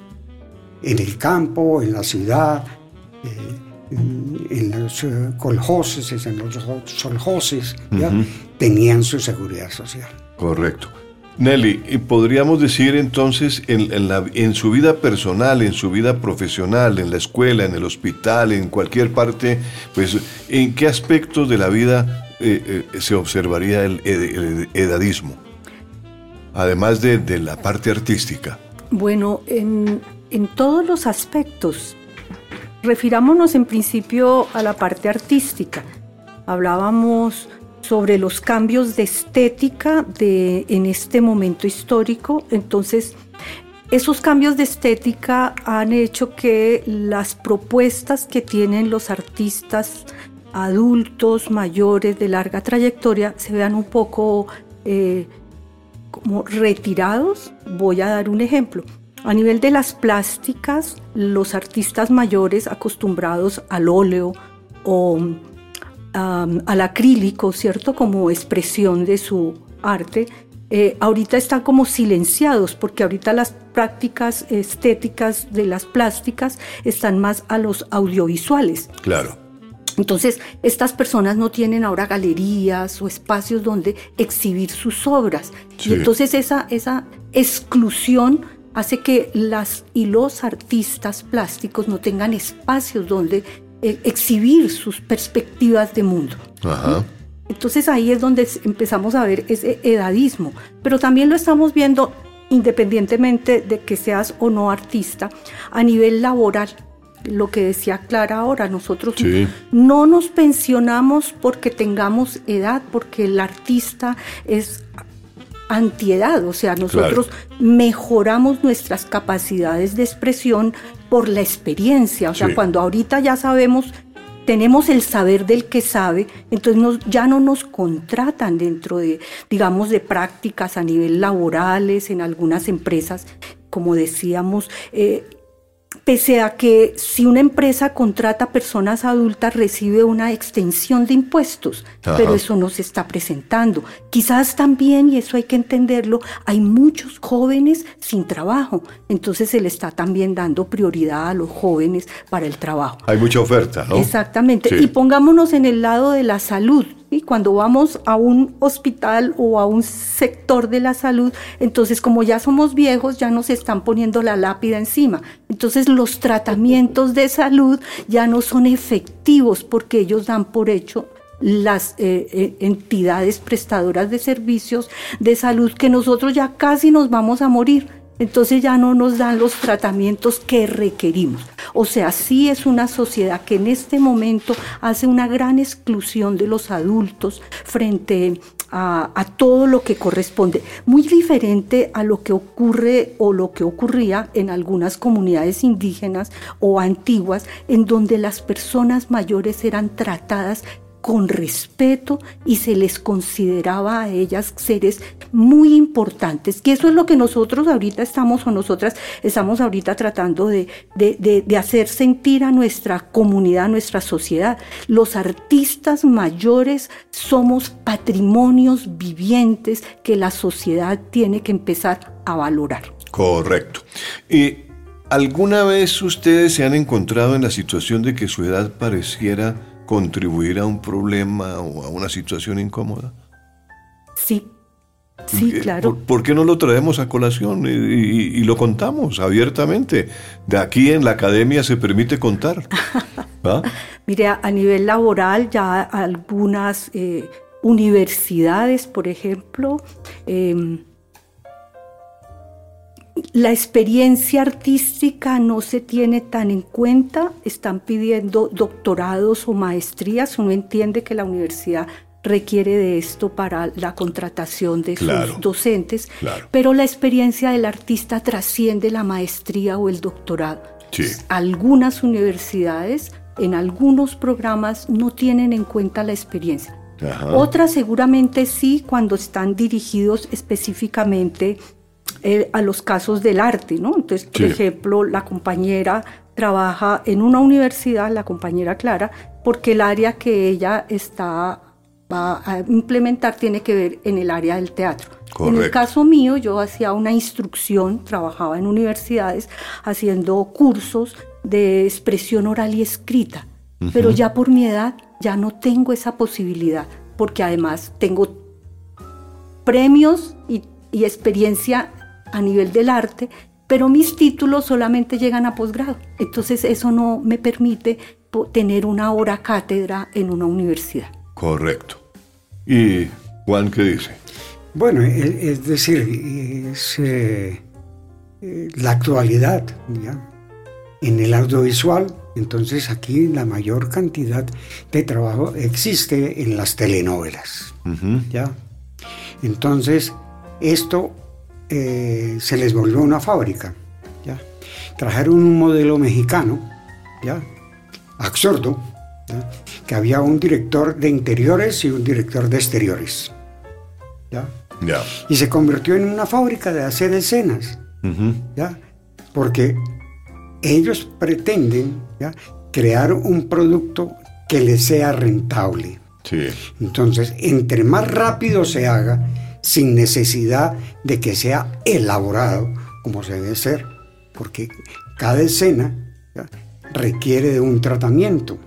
en 0.82 0.98
el 0.98 1.16
campo, 1.16 1.82
en 1.82 1.92
la 1.92 2.02
ciudad, 2.02 2.64
eh, 3.24 3.64
en, 3.90 4.70
los 4.70 5.04
eh, 5.04 5.30
coljoses, 5.38 6.26
en 6.26 6.38
los 6.38 6.58
soljoses, 6.84 7.76
tenían 8.58 9.02
su 9.02 9.18
seguridad 9.20 9.70
social. 9.70 10.08
Correcto. 10.36 10.88
Nelly, 11.36 11.98
podríamos 12.06 12.60
decir 12.60 12.94
entonces 12.94 13.62
en, 13.66 14.08
la, 14.08 14.24
en, 14.34 14.54
su 14.54 14.70
vida 14.70 14.96
personal, 14.96 15.62
en 15.62 15.72
su 15.72 15.90
vida 15.90 16.20
profesional, 16.20 17.00
en 17.00 17.10
la 17.10 17.16
escuela, 17.16 17.64
en 17.64 17.74
el 17.74 17.82
hospital, 17.84 18.52
en 18.52 18.68
cualquier 18.68 19.12
parte, 19.12 19.58
pues, 19.94 20.16
¿en 20.48 20.74
qué 20.74 20.86
aspectos 20.86 21.48
de 21.48 21.58
la 21.58 21.68
vida 21.68 22.23
eh, 22.44 22.86
eh, 22.92 23.00
se 23.00 23.14
observaría 23.14 23.84
el, 23.84 24.00
edadismo? 24.74 25.34
Además 26.52 27.00
de, 27.00 27.18
de, 27.18 27.38
la 27.38 27.56
parte 27.56 27.90
artística. 27.90 28.58
Bueno, 28.90 29.40
en, 29.46 30.00
en 30.30 30.46
todos 30.46 30.86
los 30.86 31.06
aspectos. 31.06 31.96
Refirámonos 32.82 33.54
en 33.54 33.64
principio 33.64 34.46
a 34.52 34.62
la 34.62 34.74
parte 34.74 35.08
artística. 35.08 35.82
Hablábamos 36.46 37.48
sobre 37.80 38.18
los 38.18 38.40
cambios 38.40 38.96
de 38.96 39.04
estética 39.04 40.02
de, 40.02 40.64
en 40.68 40.86
este 40.86 41.20
momento 41.20 41.66
histórico. 41.66 42.44
Entonces, 42.50 43.14
esos 43.90 44.20
cambios 44.20 44.56
de 44.56 44.64
estética 44.64 45.54
han 45.64 45.92
hecho 45.92 46.34
que 46.34 46.82
las 46.86 47.34
propuestas 47.34 48.26
que 48.26 48.40
tienen 48.40 48.90
los 48.90 49.10
artistas 49.10 50.04
adultos, 50.54 51.50
mayores, 51.50 52.18
de 52.18 52.28
larga 52.28 52.62
trayectoria, 52.62 53.34
se 53.36 53.52
vean 53.52 53.74
un 53.74 53.84
poco 53.84 54.46
eh, 54.84 55.26
como 56.10 56.44
retirados. 56.44 57.52
Voy 57.76 58.00
a 58.00 58.08
dar 58.08 58.28
un 58.28 58.40
ejemplo. 58.40 58.84
A 59.24 59.34
nivel 59.34 59.58
de 59.58 59.70
las 59.70 59.94
plásticas, 59.94 60.96
los 61.14 61.54
artistas 61.54 62.10
mayores 62.10 62.68
acostumbrados 62.68 63.62
al 63.68 63.88
óleo 63.88 64.32
o 64.84 65.18
al 66.12 66.80
acrílico, 66.80 67.52
¿cierto? 67.52 67.96
Como 67.96 68.30
expresión 68.30 69.04
de 69.04 69.18
su 69.18 69.54
arte, 69.82 70.28
eh, 70.70 70.96
ahorita 71.00 71.36
están 71.36 71.62
como 71.62 71.84
silenciados 71.84 72.76
porque 72.76 73.02
ahorita 73.02 73.32
las 73.32 73.54
prácticas 73.72 74.46
estéticas 74.50 75.52
de 75.52 75.66
las 75.66 75.84
plásticas 75.84 76.60
están 76.84 77.18
más 77.18 77.44
a 77.48 77.58
los 77.58 77.86
audiovisuales. 77.90 78.88
Claro. 79.02 79.43
Entonces, 79.96 80.40
estas 80.62 80.92
personas 80.92 81.36
no 81.36 81.50
tienen 81.50 81.84
ahora 81.84 82.06
galerías 82.06 83.00
o 83.00 83.06
espacios 83.06 83.62
donde 83.62 83.94
exhibir 84.18 84.70
sus 84.70 85.06
obras. 85.06 85.52
Y 85.84 85.92
entonces 85.92 86.34
esa, 86.34 86.66
esa 86.70 87.04
exclusión 87.32 88.46
hace 88.74 89.00
que 89.00 89.30
las 89.34 89.84
y 89.94 90.06
los 90.06 90.42
artistas 90.44 91.22
plásticos 91.22 91.88
no 91.88 91.98
tengan 91.98 92.34
espacios 92.34 93.06
donde 93.06 93.44
eh, 93.82 94.00
exhibir 94.04 94.70
sus 94.70 95.00
perspectivas 95.00 95.94
de 95.94 96.02
mundo. 96.02 96.36
Entonces 97.48 97.88
ahí 97.88 98.10
es 98.10 98.20
donde 98.20 98.48
empezamos 98.64 99.14
a 99.14 99.24
ver 99.24 99.44
ese 99.48 99.78
edadismo, 99.82 100.52
pero 100.82 100.98
también 100.98 101.28
lo 101.28 101.36
estamos 101.36 101.74
viendo 101.74 102.12
independientemente 102.50 103.60
de 103.60 103.80
que 103.80 103.96
seas 103.96 104.34
o 104.38 104.50
no 104.50 104.70
artista, 104.70 105.28
a 105.70 105.82
nivel 105.82 106.22
laboral. 106.22 106.70
Lo 107.24 107.50
que 107.50 107.64
decía 107.64 107.98
Clara 107.98 108.38
ahora, 108.38 108.68
nosotros 108.68 109.14
no 109.72 110.06
nos 110.06 110.28
pensionamos 110.28 111.34
porque 111.40 111.70
tengamos 111.70 112.40
edad, 112.46 112.82
porque 112.92 113.24
el 113.24 113.40
artista 113.40 114.16
es 114.44 114.84
antiedad, 115.68 116.44
o 116.46 116.52
sea, 116.52 116.74
nosotros 116.74 117.30
mejoramos 117.58 118.62
nuestras 118.62 119.06
capacidades 119.06 119.96
de 119.96 120.02
expresión 120.02 120.74
por 121.08 121.28
la 121.28 121.40
experiencia, 121.40 122.30
o 122.30 122.34
sea, 122.34 122.54
cuando 122.54 122.80
ahorita 122.80 123.20
ya 123.20 123.36
sabemos, 123.36 123.86
tenemos 124.44 124.88
el 124.88 125.00
saber 125.02 125.46
del 125.46 125.66
que 125.66 125.80
sabe, 125.80 126.26
entonces 126.50 127.00
ya 127.08 127.26
no 127.26 127.40
nos 127.40 127.64
contratan 127.64 128.58
dentro 128.58 128.98
de, 128.98 129.20
digamos, 129.48 129.90
de 129.90 130.00
prácticas 130.00 130.76
a 130.76 130.82
nivel 130.82 131.20
laborales 131.20 132.10
en 132.10 132.20
algunas 132.20 132.68
empresas, 132.68 133.26
como 133.70 133.94
decíamos, 133.94 134.70
eh, 134.92 135.24
pese 136.04 136.40
a 136.40 136.56
que 136.56 136.94
si 136.96 137.26
una 137.26 137.40
empresa 137.40 137.94
contrata 137.94 138.50
personas 138.50 139.04
adultas 139.04 139.54
recibe 139.54 140.04
una 140.04 140.32
extensión 140.32 141.06
de 141.06 141.14
impuestos, 141.14 141.84
pero 142.02 142.34
eso 142.34 142.56
no 142.56 142.68
se 142.68 142.82
está 142.82 143.06
presentando. 143.06 143.84
Quizás 144.10 144.56
también, 144.56 145.10
y 145.10 145.18
eso 145.18 145.36
hay 145.36 145.44
que 145.44 145.56
entenderlo, 145.56 146.20
hay 146.44 146.60
muchos 146.60 147.18
jóvenes 147.18 147.86
sin 148.00 148.26
trabajo, 148.26 148.82
entonces 149.08 149.50
se 149.50 149.60
le 149.60 149.68
está 149.68 149.90
también 149.90 150.34
dando 150.34 150.66
prioridad 150.66 151.28
a 151.28 151.34
los 151.34 151.50
jóvenes 151.50 152.08
para 152.30 152.46
el 152.46 152.58
trabajo. 152.58 152.98
Hay 153.06 153.18
mucha 153.18 153.40
oferta, 153.40 153.84
¿no? 153.88 153.96
Exactamente. 153.96 154.76
Y 154.80 154.86
pongámonos 154.88 155.52
en 155.52 155.64
el 155.64 155.82
lado 155.82 156.12
de 156.12 156.22
la 156.22 156.38
salud. 156.38 156.86
Y 157.10 157.20
cuando 157.20 157.54
vamos 157.54 158.00
a 158.06 158.16
un 158.16 158.56
hospital 158.58 159.34
o 159.38 159.60
a 159.60 159.66
un 159.66 159.82
sector 159.82 160.68
de 160.68 160.80
la 160.80 160.94
salud, 160.94 161.32
entonces 161.60 162.00
como 162.00 162.22
ya 162.22 162.38
somos 162.38 162.74
viejos, 162.74 163.18
ya 163.18 163.30
nos 163.30 163.50
están 163.50 163.84
poniendo 163.84 164.22
la 164.22 164.36
lápida 164.36 164.78
encima. 164.78 165.22
Entonces 165.48 165.88
los 165.88 166.18
tratamientos 166.18 167.14
de 167.14 167.28
salud 167.28 167.80
ya 168.08 168.26
no 168.26 168.40
son 168.40 168.66
efectivos 168.66 169.62
porque 169.64 170.00
ellos 170.00 170.26
dan 170.26 170.46
por 170.46 170.70
hecho 170.70 171.08
las 171.40 171.94
eh, 171.98 172.26
eh, 172.32 172.56
entidades 172.60 173.38
prestadoras 173.38 174.10
de 174.10 174.18
servicios 174.18 174.88
de 175.20 175.36
salud 175.36 175.72
que 175.72 175.90
nosotros 175.90 176.32
ya 176.32 176.54
casi 176.56 176.90
nos 176.90 177.10
vamos 177.10 177.42
a 177.42 177.48
morir 177.48 178.03
entonces 178.18 178.62
ya 178.62 178.78
no 178.78 178.94
nos 178.94 179.18
dan 179.18 179.38
los 179.38 179.54
tratamientos 179.54 180.40
que 180.40 180.66
requerimos. 180.66 181.42
O 181.72 181.84
sea, 181.84 182.12
sí 182.12 182.48
es 182.48 182.66
una 182.66 182.88
sociedad 182.88 183.40
que 183.42 183.56
en 183.56 183.66
este 183.66 183.98
momento 183.98 184.54
hace 184.80 185.06
una 185.06 185.26
gran 185.26 185.58
exclusión 185.58 186.36
de 186.36 186.46
los 186.46 186.70
adultos 186.70 187.42
frente 187.64 188.40
a, 188.70 189.26
todo 189.36 189.68
lo 189.68 189.82
que 189.82 189.94
corresponde. 189.96 190.62
Muy 190.84 191.02
diferente 191.02 191.92
a 191.94 192.02
lo 192.02 192.22
que 192.22 192.32
ocurre 192.32 193.14
o 193.18 193.32
lo 193.32 193.52
que 193.52 193.62
ocurría 193.62 194.30
en 194.34 194.50
algunas 194.50 194.96
comunidades 194.98 195.62
indígenas 195.62 196.32
o 196.58 196.80
antiguas, 196.80 197.46
en 197.68 197.84
donde 197.84 198.18
las 198.18 198.42
personas 198.42 199.12
mayores 199.12 199.64
eran 199.64 199.94
tratadas 199.94 200.64
con 201.04 201.28
respeto 201.28 202.18
y 202.46 202.56
se 202.56 202.74
les 202.74 202.98
consideraba 202.98 204.00
a 204.00 204.08
ellas 204.08 204.54
seres 204.56 205.02
muy 205.32 205.74
importantes, 205.74 206.62
que 206.62 206.72
eso 206.72 206.88
es 206.88 206.94
lo 206.94 207.04
que 207.04 207.14
nosotros 207.14 207.68
ahorita 207.68 208.02
estamos 208.02 208.46
o 208.46 208.50
nosotras 208.50 208.96
estamos 209.22 209.60
ahorita 209.60 209.96
tratando 209.96 210.46
de, 210.46 210.66
de, 210.96 211.56
hacer 211.58 211.88
sentir 211.88 212.42
a 212.42 212.52
nuestra 212.52 213.00
comunidad, 213.00 213.66
a 213.66 213.68
nuestra 213.68 214.00
sociedad. 214.00 214.56
Los 214.86 215.14
artistas 215.14 216.06
mayores 216.06 216.88
somos 217.10 217.68
patrimonios 217.68 218.96
vivientes 218.96 219.84
que 220.02 220.16
la 220.16 220.30
sociedad 220.30 220.98
tiene 221.10 221.42
que 221.42 221.52
empezar 221.52 222.14
a 222.24 222.34
valorar. 222.34 222.94
Correcto. 223.10 223.80
¿Y 224.30 224.56
alguna 225.10 225.64
vez 225.64 226.00
ustedes 226.00 226.54
se 226.54 226.64
han 226.64 226.72
encontrado 226.72 227.34
en 227.34 227.42
la 227.42 227.50
situación 227.50 228.00
de 228.00 228.14
que 228.14 228.26
su 228.26 228.42
edad 228.42 228.72
pareciera 228.78 229.73
contribuir 229.86 230.58
a 230.58 230.66
un 230.66 230.80
problema 230.80 231.58
o 231.60 231.84
a 231.84 231.88
una 231.88 232.08
situación 232.08 232.58
incómoda? 232.58 233.12
Sí, 234.16 234.46
sí, 235.26 235.52
claro. 235.60 235.96
¿Por, 235.96 236.22
qué 236.22 236.34
no 236.34 236.44
lo 236.44 236.58
traemos 236.58 236.98
a 236.98 237.08
colación 237.08 237.66
y, 237.66 238.42
lo 238.44 238.56
contamos 238.56 239.20
abiertamente? 239.20 240.08
De 240.46 240.58
aquí 240.58 240.92
en 240.92 241.04
la 241.04 241.12
academia 241.12 241.62
se 241.62 241.76
permite 241.76 242.18
contar. 242.18 242.68
¿Ah? 243.42 243.62
Mire, 244.06 244.28
a 244.28 244.50
nivel 244.50 244.86
laboral 244.86 245.50
ya 245.50 245.82
algunas 245.82 246.90
eh, 246.94 247.28
universidades, 247.62 248.86
por 248.86 249.08
ejemplo, 249.08 249.78
eh, 250.26 250.84
la 253.32 253.52
experiencia 253.52 254.42
artística 254.42 255.38
no 255.38 255.60
se 255.60 255.80
tiene 255.80 256.20
tan 256.20 256.50
en 256.50 256.62
cuenta, 256.62 257.32
están 257.44 257.80
pidiendo 257.80 258.48
doctorados 258.48 259.46
o 259.46 259.52
maestrías, 259.52 260.38
uno 260.38 260.50
entiende 260.50 261.04
que 261.04 261.14
la 261.14 261.24
universidad 261.24 261.86
requiere 262.24 262.76
de 262.76 262.98
esto 262.98 263.28
para 263.28 263.70
la 263.76 263.94
contratación 263.94 264.82
de 264.82 264.96
sus 264.96 265.40
docentes, 265.40 266.08
pero 266.50 266.72
la 266.72 266.82
experiencia 266.82 267.50
del 267.50 267.66
artista 267.66 268.20
trasciende 268.20 268.90
la 268.90 269.04
maestría 269.04 269.78
o 269.78 269.88
el 269.88 270.00
doctorado. 270.00 270.62
Algunas 271.28 272.02
universidades 272.02 273.12
en 273.38 273.54
algunos 273.54 274.16
programas 274.16 274.88
no 274.88 275.10
tienen 275.10 275.52
en 275.52 275.64
cuenta 275.64 276.02
la 276.02 276.12
experiencia. 276.12 276.76
Otras 277.32 277.72
seguramente 277.72 278.46
sí 278.46 278.82
cuando 278.86 279.16
están 279.16 279.56
dirigidos 279.56 280.28
específicamente 280.32 281.58
eh, 282.22 282.50
a 282.52 282.62
los 282.62 282.82
casos 282.82 283.22
del 283.22 283.40
arte, 283.40 283.76
¿no? 283.76 283.96
Entonces, 283.96 284.24
por 284.26 284.42
ejemplo, 284.42 285.04
la 285.04 285.24
compañera 285.24 286.04
trabaja 286.34 287.02
en 287.06 287.22
una 287.22 287.38
universidad, 287.40 288.10
la 288.10 288.24
compañera 288.24 288.76
Clara, 288.76 289.10
porque 289.44 289.72
el 289.72 289.80
área 289.80 290.14
que 290.14 290.48
ella 290.48 290.86
está 290.88 291.60
va 292.12 292.42
a 292.44 292.60
implementar 292.60 293.36
tiene 293.36 293.62
que 293.62 293.74
ver 293.74 293.98
en 294.04 294.18
el 294.18 294.30
área 294.30 294.56
del 294.56 294.72
teatro. 294.72 295.10
En 295.40 295.56
el 295.56 295.70
caso 295.70 296.04
mío, 296.04 296.36
yo 296.36 296.60
hacía 296.60 296.92
una 296.92 297.10
instrucción, 297.10 298.04
trabajaba 298.04 298.58
en 298.58 298.66
universidades 298.66 299.48
haciendo 299.82 300.44
cursos 300.54 301.16
de 301.42 301.84
expresión 301.84 302.46
oral 302.46 302.74
y 302.74 302.82
escrita, 302.82 303.46
pero 303.92 304.10
ya 304.10 304.32
por 304.32 304.48
mi 304.48 304.66
edad 304.66 304.94
ya 305.20 305.36
no 305.36 305.50
tengo 305.50 305.92
esa 305.92 306.16
posibilidad, 306.16 306.86
porque 307.16 307.42
además 307.42 307.92
tengo 307.98 308.36
premios 309.64 310.36
y, 310.48 310.62
y 310.94 311.04
experiencia 311.04 311.90
a 312.32 312.40
nivel 312.40 312.72
del 312.72 312.88
arte, 312.88 313.28
pero 313.66 313.88
mis 313.88 314.14
títulos 314.14 314.66
solamente 314.66 315.18
llegan 315.18 315.44
a 315.44 315.56
posgrado. 315.56 315.98
Entonces 316.20 316.64
eso 316.64 316.92
no 316.92 317.20
me 317.20 317.36
permite 317.36 317.98
tener 318.52 318.86
una 318.86 319.12
hora 319.12 319.38
cátedra 319.38 320.08
en 320.14 320.30
una 320.30 320.46
universidad. 320.46 321.10
Correcto. 321.34 321.96
¿Y 322.64 323.08
Juan 323.44 323.72
qué 323.72 323.82
dice? 323.82 324.10
Bueno, 324.74 325.02
e, 325.02 325.50
es 325.50 325.66
decir, 325.66 325.98
es 326.70 326.98
eh, 327.00 327.60
eh, 328.40 328.68
la 328.76 328.92
actualidad 328.92 329.64
¿ya? 330.00 330.30
en 331.02 331.18
el 331.18 331.34
audiovisual. 331.34 332.06
Entonces 332.36 332.88
aquí 332.88 333.26
la 333.26 333.44
mayor 333.44 333.88
cantidad 333.88 334.46
de 334.92 335.02
trabajo 335.02 335.54
existe 335.56 336.42
en 336.42 336.56
las 336.56 336.76
telenovelas. 336.76 337.74
¿ya? 338.30 338.52
Entonces, 339.42 340.12
esto 340.60 341.12
eh, 341.68 342.38
se 342.40 342.56
les 342.56 342.72
volvió 342.72 343.00
una 343.00 343.20
fábrica. 343.20 343.74
¿ya? 344.24 344.38
Trajeron 344.96 345.34
un 345.34 345.58
modelo 345.58 345.98
mexicano, 345.98 346.58
¿ya? 347.22 347.42
absurdo, 348.18 348.78
que 349.86 349.94
había 349.94 350.20
un 350.20 350.38
director 350.38 350.96
de 350.96 351.08
interiores 351.08 351.84
y 351.84 351.90
un 351.90 352.04
director 352.04 352.48
de 352.48 352.56
exteriores. 352.56 353.32
¿ya? 354.30 354.48
Y 355.28 355.36
se 355.36 355.48
convirtió 355.48 355.94
en 355.94 356.04
una 356.04 356.26
fábrica 356.26 356.72
de 356.72 356.82
hacer 356.82 357.12
escenas, 357.14 357.78
¿ya? 358.56 358.78
porque 359.32 359.76
ellos 360.62 361.08
pretenden 361.18 362.02
crear 362.72 363.12
un 363.12 363.48
producto 363.48 364.12
que 364.48 364.60
les 364.60 364.84
sea 364.84 365.12
rentable. 365.12 366.00
Entonces, 366.80 367.34
entre 367.38 367.84
más 367.84 368.10
rápido 368.10 368.64
se 368.64 368.86
haga, 368.86 369.26
sin 369.64 369.94
necesidad 369.94 370.76
de 371.04 371.20
que 371.20 371.34
sea 371.34 371.80
elaborado 371.86 372.68
como 373.02 373.22
se 373.22 373.40
debe 373.40 373.56
ser, 373.56 373.86
porque 374.34 374.68
cada 375.16 375.40
escena 375.40 376.14
requiere 376.92 377.50
de 377.50 377.60
un 377.60 377.80
tratamiento. 377.80 378.58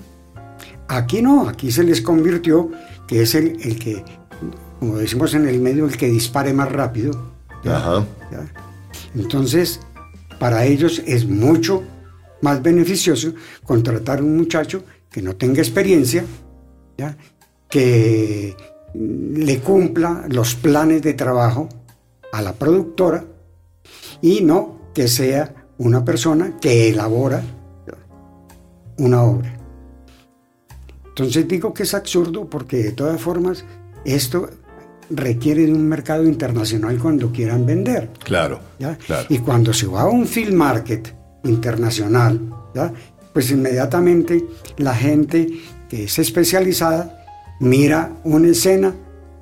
Aquí 0.88 1.22
no, 1.22 1.48
aquí 1.48 1.72
se 1.72 1.84
les 1.84 2.02
convirtió 2.02 2.72
que 3.08 3.22
es 3.22 3.36
el, 3.36 3.58
que, 3.78 4.04
como 4.80 4.98
decimos 4.98 5.36
en 5.36 5.48
el 5.48 5.60
medio, 5.60 5.86
el 5.86 5.98
que 5.98 6.08
dispare 6.08 6.52
más 6.52 6.72
rápido. 6.72 7.32
Entonces, 9.14 9.80
para 10.40 10.66
ellos 10.66 11.04
es 11.06 11.28
mucho 11.28 11.84
más 12.42 12.62
beneficioso 12.64 13.34
contratar 13.64 14.24
un 14.24 14.36
muchacho 14.36 14.84
que 15.12 15.22
no 15.22 15.36
tenga 15.36 15.60
experiencia, 15.60 16.26
que 17.70 18.56
le 18.98 19.60
cumpla 19.60 20.26
los 20.30 20.56
planes 20.56 21.02
de 21.02 21.14
trabajo 21.14 21.70
a 22.32 22.42
la 22.42 22.54
productora 22.54 23.24
y 24.22 24.42
no 24.42 24.92
que 24.94 25.08
sea 25.08 25.54
una 25.78 26.04
persona 26.04 26.58
que 26.60 26.90
elabora 26.90 27.44
una 28.98 29.22
obra. 29.22 29.56
Entonces 31.10 31.48
digo 31.48 31.74
que 31.74 31.84
es 31.84 31.94
absurdo 31.94 32.50
porque 32.50 32.78
de 32.78 32.92
todas 32.92 33.20
formas 33.22 33.64
esto 34.06 34.50
requiere 35.10 35.66
de 35.66 35.74
un 35.74 35.88
mercado 35.88 36.26
internacional 36.26 36.98
cuando 37.00 37.32
quieran 37.32 37.66
vender. 37.66 38.10
Claro, 38.24 38.60
Y 39.30 39.40
cuando 39.40 39.74
se 39.74 39.88
va 39.88 40.02
a 40.02 40.08
un 40.08 40.26
film 40.26 40.56
market 40.56 41.14
internacional, 41.44 42.40
pues 43.34 43.52
inmediatamente 43.52 44.46
la 44.78 44.94
gente 44.94 45.48
que 45.90 46.06
es 46.06 46.20
especializada 46.20 47.17
mira 47.60 48.20
una 48.24 48.50
escena 48.50 48.94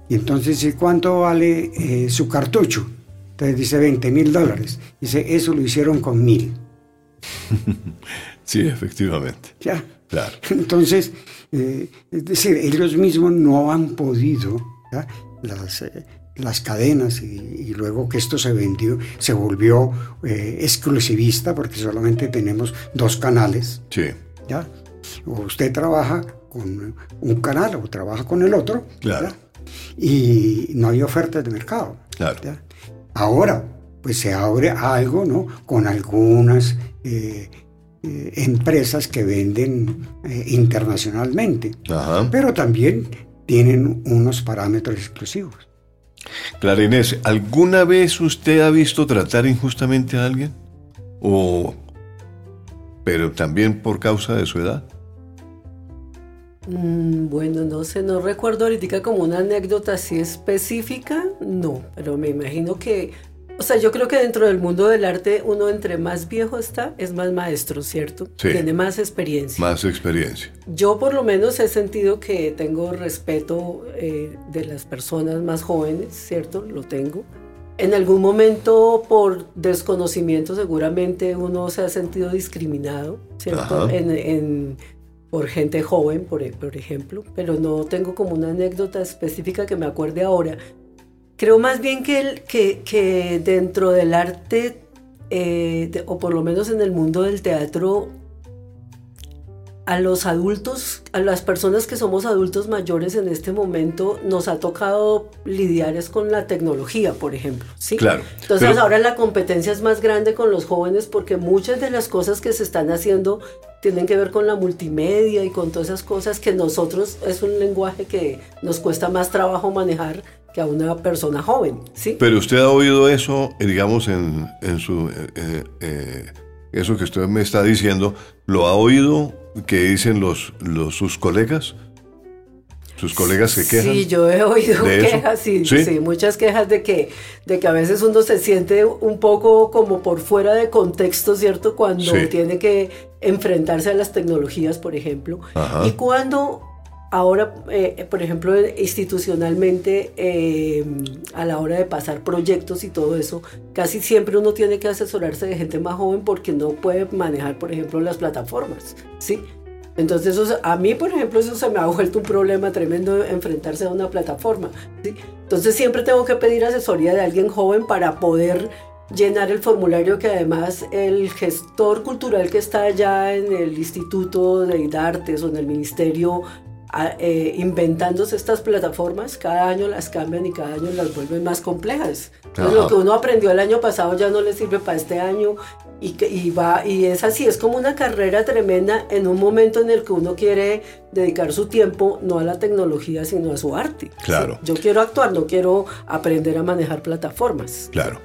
y 0.08 0.15
entonces 0.15 0.60
dice, 0.60 0.78
¿cuánto 0.78 1.21
vale 1.21 1.71
eh, 1.75 2.10
su 2.10 2.28
cartucho? 2.28 2.89
Entonces 3.32 3.58
dice 3.58 3.78
20 3.78 4.12
mil 4.12 4.32
dólares. 4.32 4.80
Dice, 5.01 5.36
eso 5.36 5.54
lo 5.54 5.62
hicieron 5.62 5.99
con 5.99 6.23
mil. 6.23 6.54
sí, 8.43 8.62
efectivamente. 8.67 9.49
Ya. 9.60 9.84
Claro. 10.08 10.38
Entonces, 10.49 11.12
eh, 11.51 11.89
es 12.12 12.25
decir, 12.25 12.56
ellos 12.58 12.95
mismos 12.95 13.32
no 13.32 13.71
han 13.71 13.95
podido, 13.95 14.62
las, 15.41 15.82
eh, 15.82 16.06
las 16.36 16.62
cadenas 16.62 17.21
y, 17.21 17.73
luego 17.73 18.08
que 18.08 18.17
esto 18.17 18.38
se 18.38 18.54
vendió, 18.54 18.97
se 19.17 19.34
volvió 19.34 19.91
eh, 20.23 20.60
exclusivista 20.62 21.54
porque 21.56 21.78
solamente 21.78 22.28
tenemos 22.28 22.73
dos 22.93 23.17
canales. 23.17 23.82
Sí. 23.89 24.06
¿ya? 24.47 24.67
O 25.25 25.41
usted 25.41 25.71
trabaja 25.71 26.25
con 26.55 26.95
un 27.19 27.41
canal 27.41 27.75
o 27.75 27.81
trabaja 27.89 28.23
con 28.23 28.41
el 28.41 28.53
otro. 28.53 28.85
Claro. 29.01 29.27
Y 29.97 30.69
no 30.75 30.89
hay 30.89 31.01
ofertas 31.01 31.43
de 31.43 31.51
mercado. 31.51 31.97
Claro. 32.15 32.39
Ahora, 33.13 33.63
pues 34.01 34.19
se 34.19 34.33
abre 34.33 34.69
algo, 34.69 35.25
¿no? 35.25 35.47
Con 35.65 35.85
algunas 35.85 36.77
eh, 37.03 37.49
eh, 38.03 38.31
empresas 38.35 39.07
que 39.09 39.23
venden 39.23 40.07
internacionalmente. 40.47 41.71
Ajá. 41.89 42.29
Pero 42.31 42.53
también 42.53 43.07
tienen 43.45 44.01
unos 44.05 44.41
parámetros 44.41 44.95
exclusivos. 44.97 45.55
Clara 46.59 46.83
Inés, 46.83 47.19
¿alguna 47.23 47.83
vez 47.83 48.19
usted 48.21 48.61
ha 48.61 48.69
visto 48.69 49.05
tratar 49.05 49.45
injustamente 49.45 50.17
a 50.17 50.25
alguien? 50.25 50.53
¿O 51.21 51.75
pero 53.03 53.31
también 53.31 53.81
por 53.81 53.99
causa 53.99 54.35
de 54.35 54.45
su 54.45 54.59
edad? 54.59 54.83
Mm, 56.67 57.30
bueno, 57.30 57.63
no 57.63 57.84
sé, 57.84 58.01
no 58.01 58.19
recuerdo 58.19 58.65
ahorita 58.65 59.01
como 59.01 59.23
una 59.23 59.39
anécdota 59.39 59.93
así 59.93 60.19
específica, 60.19 61.25
no, 61.39 61.84
pero 61.95 62.17
me 62.17 62.30
imagino 62.30 62.78
que 62.80 63.13
o 63.58 63.63
sea, 63.63 63.78
yo 63.78 63.91
creo 63.91 64.08
que 64.08 64.17
dentro 64.17 64.47
del 64.47 64.60
mundo 64.60 64.88
del 64.88 65.06
arte, 65.06 65.41
uno 65.45 65.69
entre 65.69 65.97
más 65.97 66.28
viejo 66.28 66.58
está, 66.58 66.93
es 66.97 67.13
más 67.13 67.32
maestro, 67.32 67.82
¿cierto? 67.82 68.28
Sí. 68.36 68.49
Tiene 68.49 68.73
más 68.73 68.99
experiencia. 68.99 69.63
Más 69.63 69.86
experiencia. 69.86 70.51
Yo 70.67 70.99
por 70.99 71.13
lo 71.13 71.23
menos 71.23 71.60
he 71.60 71.67
sentido 71.69 72.19
que 72.19 72.51
tengo 72.51 72.91
respeto 72.91 73.86
eh, 73.95 74.36
de 74.51 74.65
las 74.65 74.84
personas 74.86 75.41
más 75.41 75.63
jóvenes, 75.63 76.13
¿cierto? 76.13 76.62
Lo 76.62 76.84
tengo. 76.84 77.23
En 77.78 77.93
algún 77.93 78.21
momento, 78.21 79.04
por 79.08 79.54
desconocimiento, 79.56 80.56
seguramente 80.56 81.36
uno 81.36 81.69
se 81.69 81.82
ha 81.82 81.89
sentido 81.89 82.30
discriminado, 82.30 83.19
¿cierto? 83.38 83.89
En, 83.89 84.78
por 85.35 85.47
gente 85.47 85.81
joven, 85.81 86.23
por, 86.23 86.49
por 86.51 86.77
ejemplo, 86.77 87.21
pero 87.35 87.55
no 87.55 87.83
tengo 87.83 88.15
como 88.15 88.35
una 88.35 88.51
anécdota 88.51 89.01
específica 89.01 89.65
que 89.65 89.75
me 89.75 89.85
acuerde 89.85 90.23
ahora. 90.23 90.57
Creo 91.35 91.59
más 91.59 91.81
bien 91.81 92.03
que 92.03 93.41
dentro 93.43 93.91
del 93.91 94.13
arte, 94.13 94.77
eh, 95.29 96.03
o 96.05 96.19
por 96.19 96.33
lo 96.33 96.41
menos 96.41 96.69
en 96.69 96.79
el 96.79 96.93
mundo 96.93 97.23
del 97.23 97.41
teatro, 97.41 98.07
a 99.85 99.99
los 99.99 100.25
adultos, 100.25 101.03
a 101.11 101.19
las 101.19 101.41
personas 101.41 101.85
que 101.85 101.95
somos 101.95 102.25
adultos 102.25 102.67
mayores 102.67 103.15
en 103.15 103.27
este 103.27 103.51
momento, 103.51 104.19
nos 104.25 104.47
ha 104.47 104.59
tocado 104.59 105.29
lidiar 105.45 105.95
es 105.95 106.09
con 106.09 106.31
la 106.31 106.47
tecnología, 106.47 107.13
por 107.13 107.35
ejemplo. 107.35 107.67
¿sí? 107.77 107.95
Claro. 107.97 108.23
Entonces 108.41 108.77
ahora 108.77 108.97
la 108.97 109.15
competencia 109.15 109.71
es 109.71 109.81
más 109.81 110.01
grande 110.01 110.33
con 110.33 110.49
los 110.49 110.65
jóvenes 110.65 111.05
porque 111.05 111.37
muchas 111.37 111.79
de 111.81 111.91
las 111.91 112.07
cosas 112.07 112.41
que 112.41 112.51
se 112.51 112.63
están 112.63 112.91
haciendo 112.91 113.41
tienen 113.81 114.07
que 114.07 114.17
ver 114.17 114.31
con 114.31 114.47
la 114.47 114.55
multimedia 114.55 115.43
y 115.43 115.51
con 115.51 115.71
todas 115.71 115.89
esas 115.89 116.01
cosas 116.01 116.39
que 116.39 116.53
nosotros 116.53 117.17
es 117.27 117.43
un 117.43 117.59
lenguaje 117.59 118.05
que 118.05 118.39
nos 118.63 118.79
cuesta 118.79 119.09
más 119.09 119.29
trabajo 119.29 119.69
manejar 119.69 120.23
que 120.55 120.61
a 120.61 120.65
una 120.65 120.95
persona 120.97 121.43
joven, 121.43 121.81
¿sí? 121.93 122.15
Pero 122.17 122.39
usted 122.39 122.57
ha 122.57 122.69
oído 122.69 123.09
eso, 123.09 123.51
eh, 123.59 123.65
digamos, 123.65 124.07
en, 124.07 124.47
en 124.61 124.79
su... 124.79 125.09
Eh, 125.35 125.63
eh, 125.81 126.25
eso 126.71 126.97
que 126.97 127.03
usted 127.03 127.27
me 127.27 127.41
está 127.41 127.61
diciendo, 127.61 128.15
¿lo 128.45 128.67
ha 128.67 128.73
oído 128.73 129.33
que 129.65 129.83
dicen 129.83 130.19
los, 130.19 130.53
los 130.59 130.95
sus 130.95 131.17
colegas? 131.17 131.75
sus 132.97 133.13
colegas 133.13 133.55
que 133.55 133.67
quejan. 133.67 133.93
Sí, 133.93 134.05
yo 134.07 134.29
he 134.31 134.43
oído 134.43 134.83
quejas, 134.85 135.39
sí, 135.39 135.65
¿Sí? 135.65 135.99
muchas 135.99 136.37
quejas 136.37 136.69
de 136.69 136.81
que, 136.81 137.09
de 137.45 137.59
que 137.59 137.67
a 137.67 137.71
veces 137.71 138.01
uno 138.01 138.21
se 138.21 138.39
siente 138.39 138.85
un 138.85 139.19
poco 139.19 139.69
como 139.71 140.01
por 140.01 140.19
fuera 140.19 140.53
de 140.53 140.69
contexto, 140.69 141.35
¿cierto? 141.35 141.75
Cuando 141.75 142.11
tiene 142.29 142.57
que 142.57 142.89
enfrentarse 143.21 143.89
a 143.89 143.93
las 143.93 144.11
tecnologías, 144.11 144.77
por 144.77 144.95
ejemplo. 144.95 145.41
Y 145.85 145.91
cuando 145.91 146.61
Ahora, 147.15 147.56
eh, 147.69 148.06
por 148.10 148.21
ejemplo, 148.21 148.54
institucionalmente, 148.78 150.12
eh, 150.17 150.84
a 151.34 151.45
la 151.45 151.60
hora 151.60 151.78
de 151.78 151.86
pasar 151.86 152.25
proyectos 152.25 152.84
y 152.84 152.89
todo 152.89 153.15
eso, 153.15 153.41
casi 153.71 154.01
siempre 154.01 154.38
uno 154.38 154.54
tiene 154.54 154.80
que 154.80 154.89
asesorarse 154.89 155.45
de 155.45 155.56
gente 155.56 155.80
más 155.80 155.95
joven 155.95 156.25
porque 156.25 156.51
no 156.51 156.71
puede 156.71 157.06
manejar, 157.06 157.58
por 157.58 157.71
ejemplo, 157.71 158.01
las 158.01 158.17
plataformas, 158.17 158.97
¿sí? 159.19 159.39
Entonces, 159.95 160.38
a 160.62 160.75
mí, 160.75 160.93
por 160.93 161.12
ejemplo, 161.12 161.39
eso 161.39 161.56
se 161.56 161.69
me 161.69 161.80
ha 161.80 161.86
vuelto 161.86 162.19
un 162.19 162.25
problema 162.25 162.73
tremendo 162.73 163.23
enfrentarse 163.23 163.86
a 163.86 163.91
una 163.91 164.10
plataforma, 164.10 164.69
¿sí? 165.01 165.15
Entonces, 165.43 165.73
siempre 165.73 166.04
tengo 166.04 166.25
que 166.25 166.36
pedir 166.36 166.65
asesoría 166.65 167.13
de 167.13 167.21
alguien 167.21 167.47
joven 167.47 167.88
para 167.88 168.19
poder 168.19 168.69
llenar 169.13 169.51
el 169.51 169.60
formulario 169.60 170.17
que 170.17 170.28
además 170.28 170.86
el 170.91 171.30
gestor 171.30 172.04
cultural 172.04 172.49
que 172.49 172.58
está 172.58 172.84
allá 172.84 173.36
en 173.36 173.54
el 173.54 173.78
Instituto 173.78 174.65
de 174.65 174.97
Artes 174.97 175.43
o 175.43 175.47
en 175.49 175.58
el 175.58 175.67
Ministerio 175.67 176.41
eh, 177.19 177.53
inventándose 177.58 178.36
estas 178.36 178.62
plataformas, 178.62 179.38
cada 179.38 179.67
año 179.69 179.88
las 179.88 180.10
cambian 180.10 180.45
y 180.45 180.51
cada 180.51 180.75
año 180.75 180.91
las 180.95 181.13
vuelven 181.13 181.43
más 181.43 181.60
complejas. 181.62 182.31
Entonces 182.45 182.73
lo 182.73 182.88
que 182.88 182.93
uno 182.93 183.13
aprendió 183.13 183.51
el 183.51 183.60
año 183.60 183.81
pasado 183.81 184.17
ya 184.17 184.29
no 184.29 184.41
le 184.41 184.53
sirve 184.53 184.79
para 184.79 184.95
este 184.95 185.19
año 185.19 185.55
y, 185.99 186.15
y, 186.23 186.51
va, 186.51 186.86
y 186.86 187.05
es 187.05 187.23
así, 187.23 187.45
es 187.45 187.58
como 187.58 187.77
una 187.77 187.95
carrera 187.95 188.45
tremenda 188.45 189.05
en 189.10 189.27
un 189.27 189.39
momento 189.39 189.81
en 189.81 189.89
el 189.89 190.03
que 190.03 190.13
uno 190.13 190.36
quiere 190.36 190.84
dedicar 191.12 191.51
su 191.51 191.67
tiempo 191.67 192.19
no 192.21 192.39
a 192.39 192.43
la 192.43 192.60
tecnología, 192.60 193.25
sino 193.25 193.51
a 193.51 193.58
su 193.58 193.75
arte. 193.75 194.12
Claro. 194.23 194.60
Yo 194.63 194.75
quiero 194.75 195.01
actuar, 195.01 195.34
no 195.34 195.47
quiero 195.47 195.86
aprender 196.08 196.58
a 196.58 196.63
manejar 196.63 197.01
plataformas. 197.01 197.89
Claro. 197.91 198.21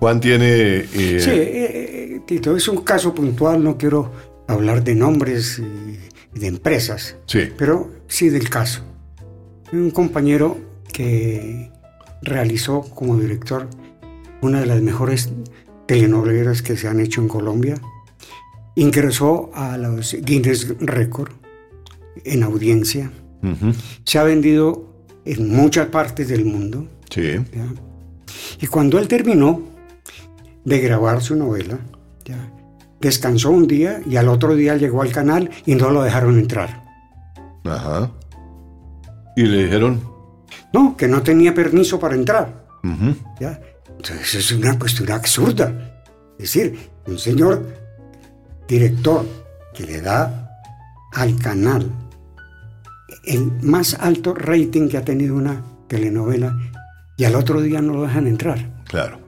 Juan 0.00 0.20
tiene... 0.20 0.78
Eh, 0.78 1.20
sí, 1.20 1.30
eh, 1.32 2.20
Tito, 2.26 2.56
es 2.56 2.68
un 2.68 2.78
caso 2.78 3.14
puntual, 3.14 3.62
no 3.62 3.78
quiero 3.78 4.10
hablar 4.48 4.82
de 4.82 4.94
nombres 4.94 5.60
y 5.60 5.98
de 6.34 6.46
empresas. 6.46 7.16
Sí. 7.26 7.48
Pero 7.56 7.90
sí 8.08 8.28
del 8.28 8.48
caso. 8.48 8.82
Un 9.72 9.90
compañero 9.90 10.58
que 10.92 11.70
realizó 12.22 12.82
como 12.82 13.16
director 13.16 13.68
una 14.40 14.60
de 14.60 14.66
las 14.66 14.82
mejores 14.82 15.30
telenovelas 15.86 16.62
que 16.62 16.76
se 16.76 16.88
han 16.88 17.00
hecho 17.00 17.20
en 17.20 17.28
Colombia. 17.28 17.74
Ingresó 18.74 19.50
a 19.54 19.76
los 19.76 20.16
Guinness 20.20 20.74
Record 20.80 21.32
en 22.24 22.42
audiencia. 22.42 23.10
Se 24.04 24.18
ha 24.18 24.22
vendido 24.22 24.92
en 25.24 25.48
muchas 25.50 25.88
partes 25.88 26.28
del 26.28 26.44
mundo. 26.44 26.86
Sí. 27.10 27.36
Y 28.60 28.66
cuando 28.66 28.98
él 28.98 29.08
terminó 29.08 29.62
de 30.64 30.80
grabar 30.80 31.22
su 31.22 31.36
novela, 31.36 31.78
descansó 33.02 33.50
un 33.50 33.66
día 33.66 34.00
y 34.06 34.16
al 34.16 34.28
otro 34.28 34.54
día 34.54 34.76
llegó 34.76 35.02
al 35.02 35.12
canal 35.12 35.50
y 35.66 35.74
no 35.74 35.90
lo 35.90 36.02
dejaron 36.02 36.38
entrar. 36.38 36.82
Ajá. 37.64 38.10
¿Y 39.36 39.42
le 39.42 39.64
dijeron? 39.64 40.00
No, 40.72 40.96
que 40.96 41.08
no 41.08 41.22
tenía 41.22 41.52
permiso 41.54 41.98
para 41.98 42.14
entrar. 42.14 42.66
¿Ya? 43.40 43.60
Entonces 43.88 44.34
es 44.34 44.52
una 44.52 44.78
cuestión 44.78 45.10
absurda. 45.10 46.04
Es 46.38 46.52
decir, 46.52 46.90
un 47.06 47.18
señor 47.18 47.66
director 48.66 49.24
que 49.74 49.84
le 49.84 50.00
da 50.00 50.60
al 51.12 51.36
canal 51.36 51.90
el 53.24 53.52
más 53.62 53.94
alto 53.94 54.34
rating 54.34 54.88
que 54.88 54.96
ha 54.96 55.04
tenido 55.04 55.34
una 55.36 55.62
telenovela 55.86 56.56
y 57.16 57.24
al 57.24 57.34
otro 57.34 57.60
día 57.60 57.80
no 57.80 57.94
lo 57.94 58.02
dejan 58.02 58.26
entrar. 58.26 58.58
Claro. 58.86 59.21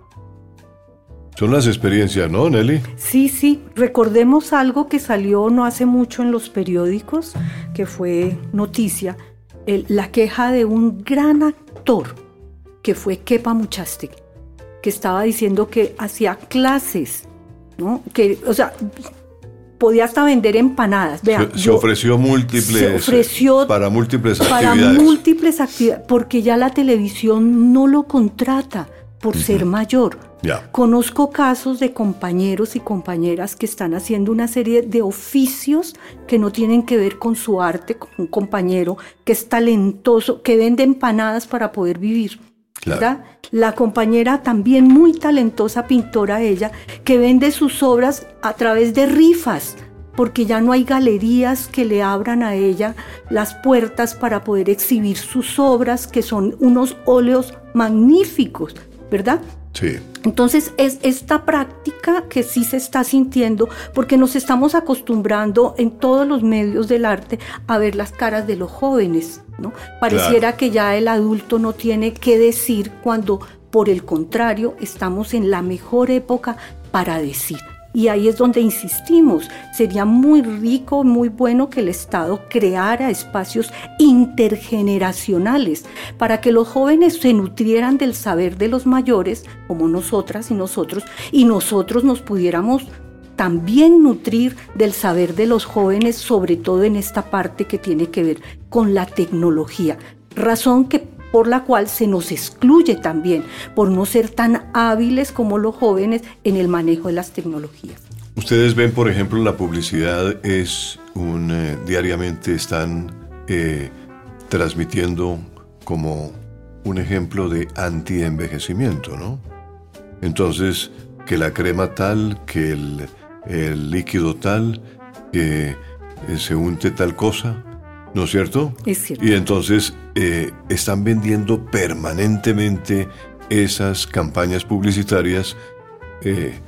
Son 1.37 1.51
las 1.51 1.66
experiencias, 1.66 2.31
¿no, 2.31 2.49
Nelly? 2.49 2.81
Sí, 2.97 3.29
sí. 3.29 3.61
Recordemos 3.75 4.53
algo 4.53 4.88
que 4.88 5.01
salió 5.01 5.51
no 5.51 5.64
hace 5.64 5.85
mucho 5.85 6.23
en 6.23 6.31
los 6.31 6.49
periódicos, 6.49 7.33
que 7.75 7.87
fue 7.87 8.38
noticia, 8.53 9.16
la 9.66 10.11
queja 10.12 10.53
de 10.53 10.64
un 10.64 11.03
gran 11.03 11.42
actor, 11.42 12.14
que 12.83 12.94
fue 12.94 13.18
Kepa 13.18 13.53
Muchastik, 13.53 14.12
que 14.81 14.90
estaba 14.90 15.23
diciendo 15.25 15.68
que 15.68 15.97
hacía 15.99 16.37
clases, 16.37 17.25
¿no? 17.79 18.03
Que, 18.12 18.38
o 18.47 18.55
sea, 18.55 18.73
podía 19.79 20.05
hasta 20.05 20.25
vender 20.25 20.57
empanadas. 20.57 21.20
se, 21.57 21.70
ofreció 21.70 22.16
múltiples 22.16 23.03
ofreció 23.03 23.66
para 23.66 23.90
múltiples 23.90 24.40
actividades. 24.40 24.81
Para 24.81 24.92
múltiples 24.92 25.61
actividades, 25.61 26.05
porque 26.07 26.42
ya 26.42 26.57
la 26.57 26.70
televisión 26.70 27.73
no 27.73 27.88
lo 27.88 28.05
contrata 28.05 28.88
por 29.20 29.37
ser 29.37 29.64
mayor. 29.64 30.34
Conozco 30.72 31.30
casos 31.30 31.80
de 31.80 31.92
compañeros 31.92 32.76
y 32.76 32.80
compañeras 32.80 33.57
que 33.57 33.66
están 33.66 33.94
haciendo 33.94 34.33
una 34.33 34.48
serie 34.48 34.83
de 34.83 35.02
oficios 35.02 35.94
que 36.26 36.38
no 36.38 36.50
tienen 36.50 36.85
que 36.85 36.96
ver 36.96 37.18
con 37.18 37.37
su 37.37 37.62
arte, 37.62 37.96
con 37.96 38.11
un 38.18 38.26
compañero 38.26 38.96
que 39.24 39.33
es 39.33 39.48
talentoso, 39.48 40.42
que 40.42 40.57
vende 40.57 40.83
empanadas 40.83 41.46
para 41.46 41.72
poder 41.72 41.98
vivir. 41.98 42.40
La 43.50 43.72
compañera 43.74 44.42
también 44.42 44.88
muy 44.88 45.14
talentosa 45.14 45.87
pintora 45.87 46.42
ella, 46.42 46.72
que 47.04 47.18
vende 47.18 47.50
sus 47.50 47.83
obras 47.83 48.26
a 48.42 48.54
través 48.54 48.94
de 48.94 49.07
rifas, 49.07 49.76
porque 50.16 50.44
ya 50.44 50.61
no 50.61 50.72
hay 50.72 50.85
galerías 50.85 51.68
que 51.68 51.85
le 51.85 52.02
abran 52.02 52.42
a 52.42 52.54
ella 52.54 52.94
las 53.30 53.54
puertas 53.54 54.14
para 54.14 54.44
poder 54.44 54.68
exhibir 54.68 55.16
sus 55.16 55.59
obras, 55.59 56.07
que 56.07 56.22
son 56.22 56.57
unos 56.59 56.96
óleos 57.07 57.54
magníficos, 57.74 58.74
¿verdad? 59.11 59.40
Sí. 59.74 59.98
Entonces 60.24 60.72
es 60.78 60.98
esta 61.02 61.44
práctica 61.44 62.24
que 62.28 62.42
sí 62.42 62.64
se 62.64 62.76
está 62.76 63.04
sintiendo 63.04 63.68
porque 63.92 64.16
nos 64.16 64.37
estamos 64.37 64.74
acostumbrando 64.74 65.74
en 65.76 65.90
todos 65.90 66.26
los 66.26 66.42
medios 66.42 66.88
del 66.88 67.04
arte 67.04 67.38
a 67.66 67.76
ver 67.78 67.96
las 67.96 68.12
caras 68.12 68.46
de 68.46 68.56
los 68.56 68.70
jóvenes, 68.70 69.42
¿no? 69.58 69.72
Pareciera 70.00 70.56
que 70.56 70.70
ya 70.70 70.96
el 70.96 71.08
adulto 71.08 71.58
no 71.58 71.72
tiene 71.72 72.14
que 72.14 72.38
decir 72.38 72.90
cuando 73.02 73.40
por 73.70 73.88
el 73.88 74.04
contrario 74.04 74.76
estamos 74.80 75.34
en 75.34 75.50
la 75.50 75.60
mejor 75.60 76.10
época 76.10 76.56
para 76.92 77.18
decir. 77.18 77.58
Y 77.94 78.09
ahí 78.09 78.28
es 78.28 78.37
donde 78.37 78.61
insistimos, 78.61 79.48
sería 79.72 80.04
muy 80.04 80.42
rico, 80.42 81.04
muy 81.04 81.28
bueno 81.28 81.70
que 81.70 81.80
el 81.80 81.88
Estado 81.88 82.42
creara 82.50 83.09
espacios 83.09 83.72
intergeneracionales 84.00 85.85
para 86.18 86.40
que 86.40 86.50
los 86.50 86.66
jóvenes 86.68 87.18
se 87.20 87.33
nutrieran 87.33 87.96
del 87.96 88.14
saber 88.14 88.59
de 88.59 88.66
los 88.66 88.85
mayores, 88.85 89.44
como 89.68 89.87
nosotras 89.87 90.50
y 90.50 90.54
nosotros, 90.54 91.04
y 91.30 91.44
nosotros 91.44 92.02
nos 92.02 92.20
pudiéramos 92.20 92.88
también 93.37 94.02
nutrir 94.02 94.57
del 94.74 94.92
saber 94.92 95.35
de 95.37 95.46
los 95.46 95.64
jóvenes, 95.64 96.16
sobre 96.16 96.57
todo 96.57 96.83
en 96.83 96.96
esta 96.96 97.30
parte 97.30 97.66
que 97.66 97.78
tiene 97.78 98.11
que 98.11 98.22
ver 98.24 98.40
con 98.68 98.92
la 98.92 99.07
tecnología. 99.07 99.98
Razón 100.35 100.87
que 100.87 101.13
por 101.35 101.49
la 101.49 101.64
cual 101.64 101.88
se 101.88 102.07
nos 102.07 102.31
excluye 102.31 102.94
también 102.94 103.42
por 103.75 103.90
no 103.90 104.07
ser 104.07 104.29
tan 104.29 104.70
hábiles 104.73 105.33
como 105.33 105.59
los 105.59 105.75
jóvenes 105.75 106.23
en 106.44 106.55
el 106.57 106.68
manejo 106.68 107.09
de 107.09 107.14
las 107.14 107.33
tecnologías. 107.33 108.01
Ustedes 108.37 108.77
ven, 108.77 108.92
por 108.92 109.11
ejemplo, 109.11 109.42
la 109.42 109.57
publicidad 109.57 110.47
es 110.47 111.01
un 111.14 111.51
eh, 111.51 111.77
diariamente 111.87 112.55
están 112.55 113.11
eh, 113.49 113.90
transmitiendo 114.49 115.40
como 115.83 116.31
un 116.85 116.99
ejemplo 116.99 117.49
de 117.49 117.66
anti-envejecimiento, 117.75 119.16
¿no? 119.16 119.40
Entonces, 120.23 120.92
que 121.27 121.37
la 121.37 121.53
crema 121.53 121.97
tal, 121.97 122.38
que 122.47 122.70
el, 122.70 123.09
el 123.49 123.90
líquido 123.90 124.37
tal, 124.37 124.81
que 125.33 125.70
eh, 126.29 126.38
se 126.38 126.55
unte 126.55 126.92
tal 126.92 127.16
cosa, 127.16 127.64
¿no 128.14 128.23
es 128.23 128.31
cierto? 128.31 128.73
Es 128.87 128.99
cierto. 128.99 129.25
Y 129.25 129.33
entonces 129.33 129.94
eh, 130.14 130.53
están 130.68 131.05
vendiendo 131.05 131.64
permanentemente 131.66 133.09
esas 133.50 134.07
campañas 134.07 134.64
publicitarias 134.64 135.57
eh, 136.22 136.61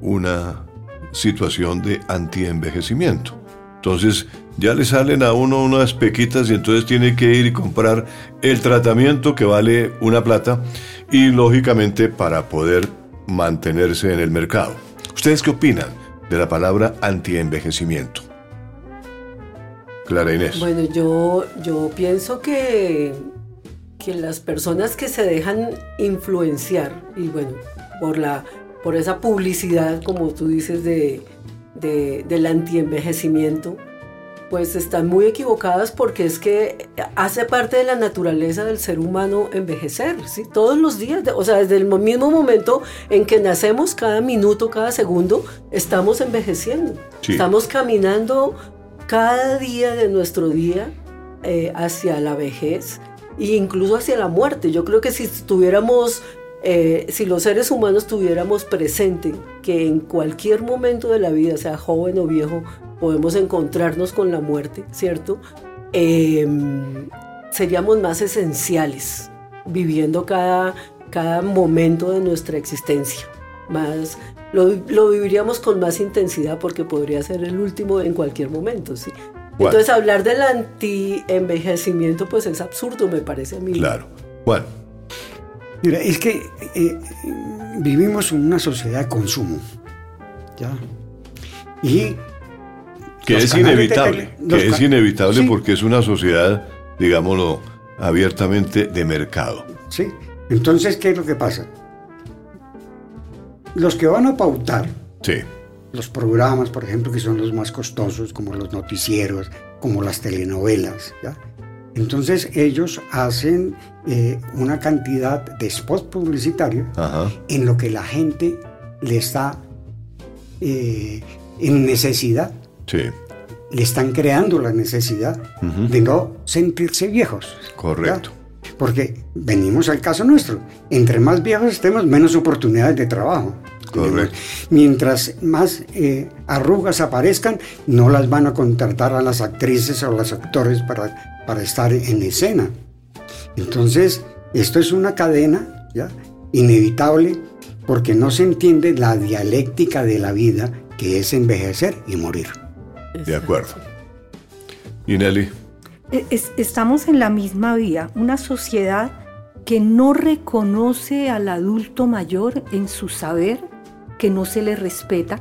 una 0.00 0.64
situación 1.12 1.80
de 1.82 2.00
anti-envejecimiento. 2.08 3.38
Entonces 3.76 4.26
ya 4.56 4.74
le 4.74 4.84
salen 4.84 5.22
a 5.22 5.32
uno 5.32 5.62
unas 5.62 5.94
pequitas 5.94 6.50
y 6.50 6.54
entonces 6.54 6.84
tiene 6.84 7.14
que 7.14 7.32
ir 7.32 7.46
y 7.46 7.52
comprar 7.52 8.06
el 8.42 8.60
tratamiento 8.60 9.34
que 9.34 9.44
vale 9.44 9.92
una 10.00 10.22
plata 10.22 10.60
y 11.10 11.28
lógicamente 11.28 12.08
para 12.08 12.48
poder 12.48 12.88
mantenerse 13.26 14.12
en 14.12 14.20
el 14.20 14.30
mercado. 14.30 14.74
¿Ustedes 15.14 15.42
qué 15.42 15.50
opinan 15.50 15.88
de 16.28 16.38
la 16.38 16.48
palabra 16.48 16.94
anti-envejecimiento? 17.00 18.27
Clara 20.08 20.34
Inés. 20.34 20.58
Bueno, 20.58 20.84
yo, 20.84 21.44
yo 21.62 21.90
pienso 21.94 22.40
que, 22.40 23.12
que 23.98 24.14
las 24.14 24.40
personas 24.40 24.96
que 24.96 25.06
se 25.06 25.22
dejan 25.22 25.68
influenciar, 25.98 26.92
y 27.14 27.28
bueno, 27.28 27.50
por, 28.00 28.16
la, 28.16 28.42
por 28.82 28.96
esa 28.96 29.20
publicidad, 29.20 30.02
como 30.02 30.30
tú 30.30 30.48
dices, 30.48 30.82
de, 30.82 31.20
de, 31.74 32.24
del 32.26 32.46
antienvejecimiento, 32.46 33.76
pues 34.48 34.76
están 34.76 35.08
muy 35.08 35.26
equivocadas 35.26 35.90
porque 35.90 36.24
es 36.24 36.38
que 36.38 36.88
hace 37.14 37.44
parte 37.44 37.76
de 37.76 37.84
la 37.84 37.96
naturaleza 37.96 38.64
del 38.64 38.78
ser 38.78 38.98
humano 38.98 39.50
envejecer, 39.52 40.26
¿sí? 40.26 40.44
Todos 40.50 40.78
los 40.78 40.98
días, 40.98 41.22
o 41.36 41.44
sea, 41.44 41.58
desde 41.58 41.76
el 41.76 41.84
mismo 41.84 42.30
momento 42.30 42.80
en 43.10 43.26
que 43.26 43.40
nacemos, 43.40 43.94
cada 43.94 44.22
minuto, 44.22 44.70
cada 44.70 44.90
segundo, 44.90 45.44
estamos 45.70 46.22
envejeciendo. 46.22 46.94
Estamos 47.28 47.66
caminando 47.66 48.54
cada 49.08 49.58
día 49.58 49.94
de 49.94 50.08
nuestro 50.08 50.50
día 50.50 50.92
eh, 51.42 51.72
hacia 51.74 52.20
la 52.20 52.36
vejez 52.36 53.00
e 53.38 53.56
incluso 53.56 53.96
hacia 53.96 54.18
la 54.18 54.28
muerte. 54.28 54.70
Yo 54.70 54.84
creo 54.84 55.00
que 55.00 55.12
si 55.12 55.26
tuviéramos, 55.26 56.22
eh, 56.62 57.06
si 57.08 57.24
los 57.24 57.44
seres 57.44 57.70
humanos 57.70 58.06
tuviéramos 58.06 58.64
presente 58.64 59.32
que 59.62 59.86
en 59.86 60.00
cualquier 60.00 60.62
momento 60.62 61.08
de 61.08 61.20
la 61.20 61.30
vida, 61.30 61.56
sea 61.56 61.78
joven 61.78 62.18
o 62.18 62.26
viejo, 62.26 62.62
podemos 63.00 63.34
encontrarnos 63.34 64.12
con 64.12 64.30
la 64.30 64.40
muerte, 64.40 64.84
¿cierto? 64.92 65.38
Em, 65.94 67.08
seríamos 67.50 67.98
más 68.00 68.20
esenciales 68.20 69.30
viviendo 69.64 70.26
cada, 70.26 70.74
cada 71.08 71.40
momento 71.40 72.10
de 72.10 72.20
nuestra 72.20 72.58
existencia, 72.58 73.26
más 73.68 74.18
lo, 74.52 75.10
viviríamos 75.10 75.60
con 75.60 75.78
más 75.80 76.00
intensidad 76.00 76.58
porque 76.58 76.84
podría 76.84 77.22
ser 77.22 77.44
el 77.44 77.58
último 77.58 78.00
en 78.00 78.14
cualquier 78.14 78.50
momento, 78.50 78.96
¿sí? 78.96 79.10
Entonces 79.58 79.88
hablar 79.88 80.22
del 80.22 80.40
anti-envejecimiento 80.40 82.28
pues 82.28 82.46
es 82.46 82.60
absurdo, 82.60 83.08
me 83.08 83.20
parece 83.20 83.56
a 83.56 83.60
mí. 83.60 83.72
Claro. 83.72 84.06
Bueno. 84.46 84.64
Mira, 85.82 85.98
es 85.98 86.18
que 86.18 86.42
eh, 86.74 86.98
vivimos 87.78 88.32
en 88.32 88.46
una 88.46 88.58
sociedad 88.58 89.00
de 89.00 89.08
consumo, 89.08 89.58
¿ya? 90.56 90.70
Y... 91.82 92.16
Que 93.26 93.36
es 93.36 93.54
inevitable, 93.54 94.30
que 94.48 94.68
es 94.68 94.80
inevitable 94.80 95.42
porque 95.42 95.72
es 95.72 95.82
una 95.82 96.00
sociedad, 96.00 96.66
digámoslo, 96.98 97.60
abiertamente 97.98 98.86
de 98.86 99.04
mercado. 99.04 99.66
Sí, 99.90 100.08
entonces, 100.48 100.96
¿qué 100.96 101.10
es 101.10 101.18
lo 101.18 101.26
que 101.26 101.34
pasa? 101.34 101.66
Los 103.78 103.94
que 103.94 104.06
van 104.06 104.26
a 104.26 104.36
pautar 104.36 104.86
los 105.92 106.08
programas, 106.08 106.68
por 106.70 106.84
ejemplo, 106.84 107.10
que 107.10 107.20
son 107.20 107.38
los 107.38 107.52
más 107.52 107.72
costosos, 107.72 108.32
como 108.32 108.54
los 108.54 108.72
noticieros, 108.72 109.50
como 109.80 110.02
las 110.02 110.20
telenovelas, 110.20 111.14
entonces 111.94 112.50
ellos 112.54 113.00
hacen 113.10 113.74
eh, 114.06 114.38
una 114.54 114.78
cantidad 114.78 115.44
de 115.58 115.68
spots 115.68 116.04
publicitarios 116.04 116.86
en 117.48 117.66
lo 117.66 117.76
que 117.76 117.90
la 117.90 118.04
gente 118.04 118.58
le 119.00 119.16
está 119.16 119.58
eh, 120.60 121.22
en 121.58 121.84
necesidad. 121.84 122.52
Le 123.70 123.82
están 123.82 124.12
creando 124.12 124.60
la 124.60 124.72
necesidad 124.72 125.36
de 125.60 126.00
no 126.00 126.36
sentirse 126.44 127.08
viejos. 127.08 127.56
Correcto. 127.74 128.30
Porque 128.78 129.24
venimos 129.34 129.88
al 129.88 130.00
caso 130.00 130.24
nuestro. 130.24 130.60
Entre 130.90 131.18
más 131.18 131.42
viejos 131.42 131.72
estemos, 131.72 132.06
menos 132.06 132.36
oportunidades 132.36 132.96
de 132.96 133.06
trabajo. 133.06 133.54
Correcto. 133.92 134.36
Mientras 134.70 135.42
más 135.42 135.82
eh, 135.94 136.28
arrugas 136.46 137.00
aparezcan, 137.00 137.58
no 137.86 138.08
las 138.08 138.28
van 138.28 138.46
a 138.46 138.54
contratar 138.54 139.12
a 139.14 139.22
las 139.22 139.40
actrices 139.40 140.02
o 140.02 140.12
los 140.12 140.32
actores 140.32 140.82
para, 140.82 141.44
para 141.46 141.62
estar 141.62 141.92
en 141.92 142.22
escena. 142.22 142.70
Entonces, 143.56 144.22
esto 144.54 144.78
es 144.78 144.92
una 144.92 145.14
cadena 145.14 145.88
¿ya? 145.94 146.08
inevitable 146.52 147.38
porque 147.86 148.14
no 148.14 148.30
se 148.30 148.42
entiende 148.42 148.92
la 148.92 149.16
dialéctica 149.16 150.04
de 150.04 150.18
la 150.18 150.32
vida 150.32 150.70
que 150.98 151.20
es 151.20 151.32
envejecer 151.32 151.96
y 152.06 152.16
morir. 152.16 152.48
De 153.24 153.34
acuerdo. 153.34 153.74
¿Y 155.06 155.16
Nelly? 155.16 155.48
E, 156.10 156.24
estamos 156.56 157.08
en 157.08 157.18
la 157.18 157.30
misma 157.30 157.76
vía, 157.76 158.10
una 158.14 158.36
sociedad 158.36 159.12
que 159.64 159.80
no 159.80 160.14
reconoce 160.14 161.28
al 161.28 161.48
adulto 161.48 162.06
mayor 162.06 162.64
en 162.72 162.88
su 162.88 163.08
saber, 163.08 163.62
que 164.18 164.30
no 164.30 164.46
se 164.46 164.62
le 164.62 164.76
respeta 164.76 165.38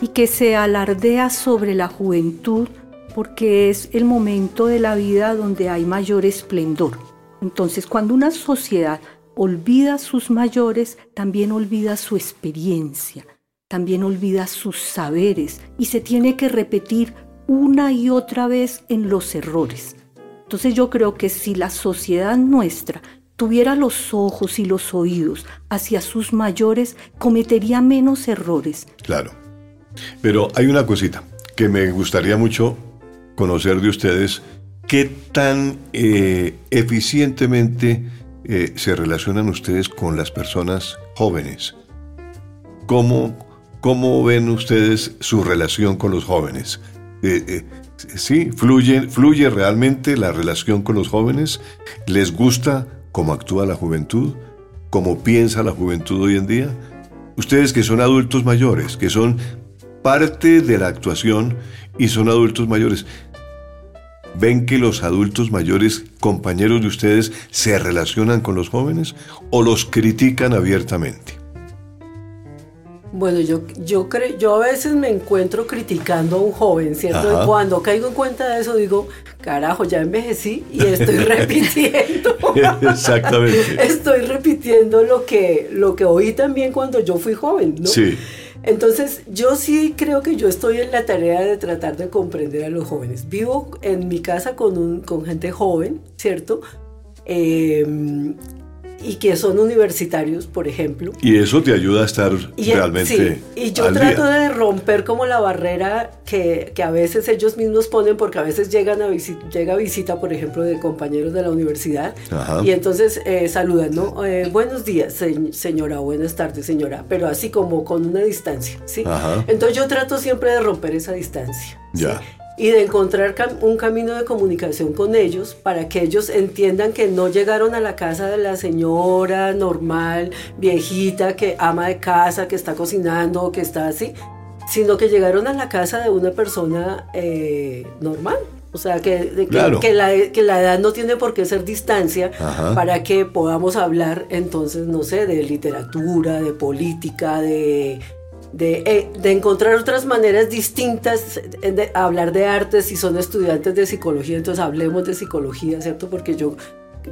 y 0.00 0.08
que 0.08 0.26
se 0.26 0.56
alardea 0.56 1.28
sobre 1.28 1.74
la 1.74 1.88
juventud 1.88 2.68
porque 3.14 3.70
es 3.70 3.90
el 3.92 4.04
momento 4.04 4.66
de 4.66 4.80
la 4.80 4.94
vida 4.94 5.34
donde 5.34 5.68
hay 5.68 5.84
mayor 5.84 6.24
esplendor. 6.24 6.98
Entonces, 7.42 7.86
cuando 7.86 8.14
una 8.14 8.30
sociedad 8.30 9.00
olvida 9.34 9.94
a 9.94 9.98
sus 9.98 10.30
mayores, 10.30 10.98
también 11.14 11.52
olvida 11.52 11.96
su 11.96 12.16
experiencia, 12.16 13.26
también 13.68 14.02
olvida 14.02 14.46
sus 14.46 14.80
saberes 14.80 15.60
y 15.78 15.86
se 15.86 16.00
tiene 16.00 16.36
que 16.36 16.48
repetir 16.48 17.14
una 17.46 17.92
y 17.92 18.10
otra 18.10 18.48
vez 18.48 18.84
en 18.88 19.08
los 19.08 19.34
errores. 19.34 19.96
Entonces 20.46 20.74
yo 20.74 20.90
creo 20.90 21.14
que 21.14 21.28
si 21.28 21.56
la 21.56 21.70
sociedad 21.70 22.36
nuestra 22.36 23.02
tuviera 23.34 23.74
los 23.74 24.14
ojos 24.14 24.60
y 24.60 24.64
los 24.64 24.94
oídos 24.94 25.44
hacia 25.70 26.00
sus 26.00 26.32
mayores, 26.32 26.96
cometería 27.18 27.80
menos 27.80 28.28
errores. 28.28 28.86
Claro. 29.02 29.32
Pero 30.22 30.46
hay 30.54 30.66
una 30.66 30.86
cosita 30.86 31.24
que 31.56 31.68
me 31.68 31.90
gustaría 31.90 32.36
mucho 32.36 32.78
conocer 33.34 33.80
de 33.80 33.88
ustedes. 33.88 34.40
¿Qué 34.86 35.06
tan 35.32 35.78
eh, 35.92 36.54
eficientemente 36.70 38.08
eh, 38.44 38.72
se 38.76 38.94
relacionan 38.94 39.48
ustedes 39.48 39.88
con 39.88 40.16
las 40.16 40.30
personas 40.30 40.96
jóvenes? 41.16 41.74
¿Cómo, 42.86 43.36
cómo 43.80 44.22
ven 44.22 44.48
ustedes 44.48 45.16
su 45.18 45.42
relación 45.42 45.96
con 45.96 46.12
los 46.12 46.24
jóvenes? 46.24 46.78
Eh, 47.24 47.64
¿Sí? 47.96 48.50
¿Fluye, 48.52 49.08
¿Fluye 49.08 49.48
realmente 49.50 50.16
la 50.16 50.32
relación 50.32 50.82
con 50.82 50.96
los 50.96 51.08
jóvenes? 51.08 51.60
¿Les 52.06 52.32
gusta 52.32 52.86
cómo 53.12 53.32
actúa 53.32 53.66
la 53.66 53.74
juventud? 53.74 54.34
¿Cómo 54.90 55.22
piensa 55.22 55.62
la 55.62 55.72
juventud 55.72 56.22
hoy 56.22 56.36
en 56.36 56.46
día? 56.46 56.70
Ustedes 57.36 57.72
que 57.72 57.82
son 57.82 58.00
adultos 58.00 58.44
mayores, 58.44 58.96
que 58.96 59.10
son 59.10 59.38
parte 60.02 60.60
de 60.60 60.78
la 60.78 60.88
actuación 60.88 61.56
y 61.98 62.08
son 62.08 62.28
adultos 62.28 62.68
mayores, 62.68 63.06
¿ven 64.38 64.66
que 64.66 64.78
los 64.78 65.02
adultos 65.02 65.50
mayores, 65.50 66.04
compañeros 66.20 66.82
de 66.82 66.88
ustedes, 66.88 67.32
se 67.50 67.78
relacionan 67.78 68.40
con 68.40 68.54
los 68.54 68.68
jóvenes 68.68 69.14
o 69.50 69.62
los 69.62 69.84
critican 69.84 70.52
abiertamente? 70.52 71.35
Bueno, 73.16 73.40
yo, 73.40 73.62
yo, 73.82 74.10
creo, 74.10 74.36
yo 74.36 74.56
a 74.56 74.66
veces 74.66 74.94
me 74.94 75.08
encuentro 75.08 75.66
criticando 75.66 76.36
a 76.36 76.40
un 76.42 76.52
joven, 76.52 76.94
¿cierto? 76.94 77.42
Y 77.42 77.46
cuando 77.46 77.80
caigo 77.80 78.08
en 78.08 78.14
cuenta 78.14 78.46
de 78.46 78.60
eso 78.60 78.76
digo, 78.76 79.08
carajo, 79.40 79.84
ya 79.84 80.02
envejecí 80.02 80.66
y 80.70 80.84
estoy 80.84 81.16
repitiendo. 81.24 82.36
Exactamente. 82.82 83.82
estoy 83.86 84.20
repitiendo 84.20 85.02
lo 85.02 85.24
que, 85.24 85.70
lo 85.72 85.96
que 85.96 86.04
oí 86.04 86.34
también 86.34 86.72
cuando 86.72 87.00
yo 87.00 87.16
fui 87.16 87.32
joven, 87.32 87.76
¿no? 87.80 87.86
Sí. 87.86 88.18
Entonces, 88.62 89.22
yo 89.32 89.56
sí 89.56 89.94
creo 89.96 90.20
que 90.20 90.36
yo 90.36 90.46
estoy 90.46 90.82
en 90.82 90.90
la 90.90 91.06
tarea 91.06 91.40
de 91.40 91.56
tratar 91.56 91.96
de 91.96 92.10
comprender 92.10 92.64
a 92.64 92.68
los 92.68 92.86
jóvenes. 92.86 93.30
Vivo 93.30 93.70
en 93.80 94.08
mi 94.08 94.20
casa 94.20 94.56
con, 94.56 94.76
un, 94.76 95.00
con 95.00 95.24
gente 95.24 95.52
joven, 95.52 96.02
¿cierto? 96.16 96.60
Eh, 97.24 97.86
y 99.02 99.16
que 99.16 99.36
son 99.36 99.58
universitarios, 99.58 100.46
por 100.46 100.68
ejemplo. 100.68 101.12
Y 101.20 101.36
eso 101.36 101.62
te 101.62 101.72
ayuda 101.72 102.02
a 102.02 102.06
estar 102.06 102.32
realmente. 102.56 103.06
Sí, 103.16 103.42
y 103.54 103.72
yo 103.72 103.92
trato 103.92 104.24
de 104.24 104.48
romper 104.48 105.04
como 105.04 105.26
la 105.26 105.40
barrera 105.40 106.12
que, 106.24 106.72
que, 106.74 106.82
a 106.82 106.90
veces 106.90 107.28
ellos 107.28 107.56
mismos 107.56 107.88
ponen, 107.88 108.16
porque 108.16 108.38
a 108.38 108.42
veces 108.42 108.70
llegan 108.70 109.02
a 109.02 109.08
llega 109.08 109.76
visita, 109.76 110.20
por 110.20 110.32
ejemplo, 110.32 110.62
de 110.62 110.78
compañeros 110.78 111.32
de 111.32 111.42
la 111.42 111.50
universidad, 111.50 112.14
y 112.64 112.70
entonces 112.70 113.20
eh, 113.24 113.48
saludan, 113.48 113.94
¿no? 113.94 114.24
Eh, 114.24 114.48
buenos 114.50 114.84
días, 114.84 115.14
señora, 115.52 115.98
buenas 115.98 116.34
tardes, 116.34 116.66
señora, 116.66 117.04
pero 117.08 117.28
así 117.28 117.50
como 117.50 117.84
con 117.84 118.06
una 118.06 118.20
distancia, 118.20 118.78
¿sí? 118.86 119.04
Entonces 119.46 119.76
yo 119.76 119.86
trato 119.86 120.18
siempre 120.18 120.50
de 120.52 120.60
romper 120.60 120.94
esa 120.94 121.12
distancia. 121.12 121.78
Ya 121.92 122.20
y 122.56 122.70
de 122.70 122.84
encontrar 122.84 123.34
un 123.60 123.76
camino 123.76 124.14
de 124.14 124.24
comunicación 124.24 124.92
con 124.92 125.14
ellos 125.14 125.54
para 125.54 125.88
que 125.88 126.02
ellos 126.02 126.30
entiendan 126.30 126.92
que 126.92 127.08
no 127.08 127.28
llegaron 127.28 127.74
a 127.74 127.80
la 127.80 127.96
casa 127.96 128.28
de 128.28 128.38
la 128.38 128.56
señora 128.56 129.52
normal, 129.52 130.30
viejita, 130.56 131.36
que 131.36 131.56
ama 131.58 131.88
de 131.88 131.98
casa, 131.98 132.48
que 132.48 132.56
está 132.56 132.74
cocinando, 132.74 133.52
que 133.52 133.60
está 133.60 133.88
así, 133.88 134.14
sino 134.68 134.96
que 134.96 135.08
llegaron 135.08 135.46
a 135.46 135.52
la 135.52 135.68
casa 135.68 136.00
de 136.00 136.10
una 136.10 136.30
persona 136.30 137.06
eh, 137.12 137.86
normal. 138.00 138.36
O 138.72 138.78
sea, 138.78 139.00
que, 139.00 139.48
que, 139.80 139.94
la, 139.94 140.10
que, 140.30 140.42
la, 140.42 140.60
edad 140.60 140.78
no 140.78 140.92
tiene 140.92 141.16
por 141.16 141.32
qué 141.32 141.46
ser 141.46 141.64
distancia 141.64 142.30
para 142.74 143.02
que 143.02 143.24
podamos 143.24 143.74
hablar 143.74 144.26
entonces, 144.28 144.86
no 144.86 145.02
sé, 145.02 145.26
de 145.26 145.42
literatura, 145.44 146.42
de 146.42 146.52
política, 146.52 147.40
de 147.40 148.00
eh, 148.58 149.10
de, 149.18 149.32
encontrar 149.32 149.74
otras 149.74 150.06
maneras 150.06 150.48
distintas 150.48 151.40
de 151.60 151.90
hablar 151.94 152.32
de 152.32 152.46
arte 152.46 152.82
si 152.82 152.96
son 152.96 153.18
estudiantes 153.18 153.74
de 153.74 153.86
psicología, 153.86 154.36
entonces 154.36 154.64
hablemos 154.64 155.04
de 155.06 155.14
psicología, 155.14 155.80
¿cierto? 155.80 156.08
Porque 156.08 156.36
yo 156.36 156.56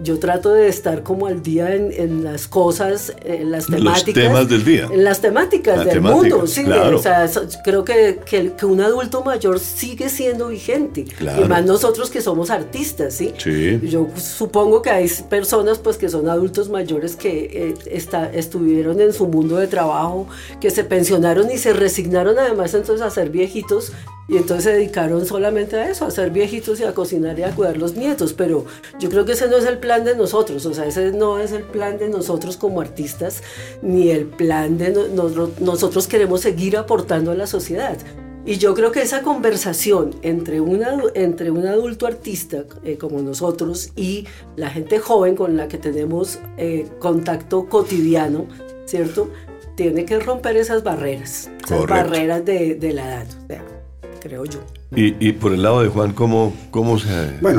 yo 0.03 0.19
trato 0.19 0.53
de 0.53 0.69
estar 0.69 1.03
como 1.03 1.27
al 1.27 1.43
día 1.43 1.75
en, 1.75 2.25
las 2.25 2.49
cosas, 2.49 3.15
en 3.25 3.51
las 3.51 3.67
temáticas. 3.67 4.07
Los 4.07 4.15
temas 4.15 4.49
del 4.49 4.65
día. 4.65 4.89
En 4.91 5.05
las 5.05 5.21
temáticas 5.21 5.85
del 5.85 6.01
mundo, 6.01 6.47
sí. 6.47 6.65
O 6.67 6.99
sea, 6.99 7.29
creo 7.63 7.85
que, 7.85 8.21
que, 8.25 8.53
un 8.65 8.81
adulto 8.81 9.23
mayor 9.23 9.61
sigue 9.61 10.09
siendo 10.09 10.49
vigente. 10.49 11.05
Y 11.21 11.49
más 11.49 11.65
nosotros 11.65 12.11
que 12.11 12.21
somos 12.21 12.51
artistas, 12.51 13.15
¿sí? 13.15 13.33
sí. 13.39 13.81
Yo 13.83 14.09
supongo 14.17 14.83
que 14.83 14.91
hay 14.91 15.09
personas 15.29 15.79
pues 15.79 15.97
que 15.97 16.09
son 16.09 16.29
adultos 16.29 16.69
mayores 16.69 17.17
que 17.17 17.51
eh, 17.53 17.75
está, 17.91 18.31
estuvieron 18.33 19.01
en 19.01 19.13
su 19.13 19.27
mundo 19.27 19.57
de 19.57 19.67
trabajo, 19.67 20.27
que 20.61 20.71
se 20.71 20.85
pensionaron 20.85 21.51
y 21.51 21.59
se 21.59 21.73
resignaron 21.73 22.39
además 22.39 22.75
entonces 22.75 23.05
a 23.05 23.11
ser 23.11 23.31
viejitos 23.31 23.93
y 24.27 24.39
entonces 24.39 24.65
se 24.65 24.73
dedicaron 24.73 25.27
solamente 25.27 25.77
a 25.77 25.91
eso, 25.91 26.07
a 26.07 26.11
ser 26.11 26.31
viejitos 26.31 26.81
y 26.81 26.85
a 26.85 26.95
cocinar 26.95 27.39
y 27.39 27.43
a 27.43 27.51
cuidar 27.51 27.77
los 27.77 27.95
nietos. 27.95 28.33
Pero 28.33 28.65
yo 28.99 29.11
creo 29.11 29.27
que 29.27 29.33
ese 29.33 29.49
no 29.49 29.59
es 29.59 29.67
el 29.67 29.79
plan 29.85 30.03
de 30.03 30.17
nosotros, 30.17 30.65
o 30.65 30.73
sea, 30.73 30.87
ese 30.87 31.13
no 31.13 31.39
es 31.39 31.53
el 31.53 31.63
plan 31.63 31.99
de 31.99 32.09
nosotros 32.09 32.57
como 32.57 32.81
artistas, 32.81 33.43
ni 33.83 34.09
el 34.09 34.25
plan 34.25 34.79
de 34.79 35.11
nosotros 35.61 36.09
queremos 36.09 36.41
seguir 36.41 36.79
aportando 36.79 37.33
a 37.33 37.35
la 37.35 37.47
sociedad. 37.47 37.99
Y 38.47 38.57
yo 38.57 38.73
creo 38.75 38.93
que 38.93 39.03
esa 39.03 39.21
conversación 39.21 40.15
entre, 40.23 40.63
una, 40.63 41.03
entre 41.15 41.51
un 41.51 41.67
adulto 41.67 42.07
artista 42.07 42.65
eh, 42.83 42.97
como 42.97 43.21
nosotros 43.21 43.91
y 43.95 44.27
la 44.57 44.71
gente 44.71 44.99
joven 45.01 45.37
con 45.37 45.59
la 45.59 45.69
que 45.69 45.77
tenemos 45.77 46.39
eh, 46.57 46.87
contacto 46.99 47.67
cotidiano, 47.67 48.47
¿cierto? 48.87 49.29
Tiene 49.77 50.07
que 50.07 50.19
romper 50.19 50.57
esas 50.57 50.83
barreras, 50.83 51.51
esas 51.63 51.87
barreras 51.87 52.43
de, 52.45 52.75
de 52.75 52.93
la 52.95 53.07
edad. 53.07 53.27
O 53.45 53.47
sea, 53.49 53.65
creo 54.21 54.47
yo. 54.47 54.61
Y, 54.97 55.33
por 55.33 55.53
el 55.53 55.63
lado 55.63 55.83
de 55.83 55.89
Juan, 55.89 56.13
¿cómo, 56.13 56.55
cómo, 56.71 56.99
se, 56.99 57.09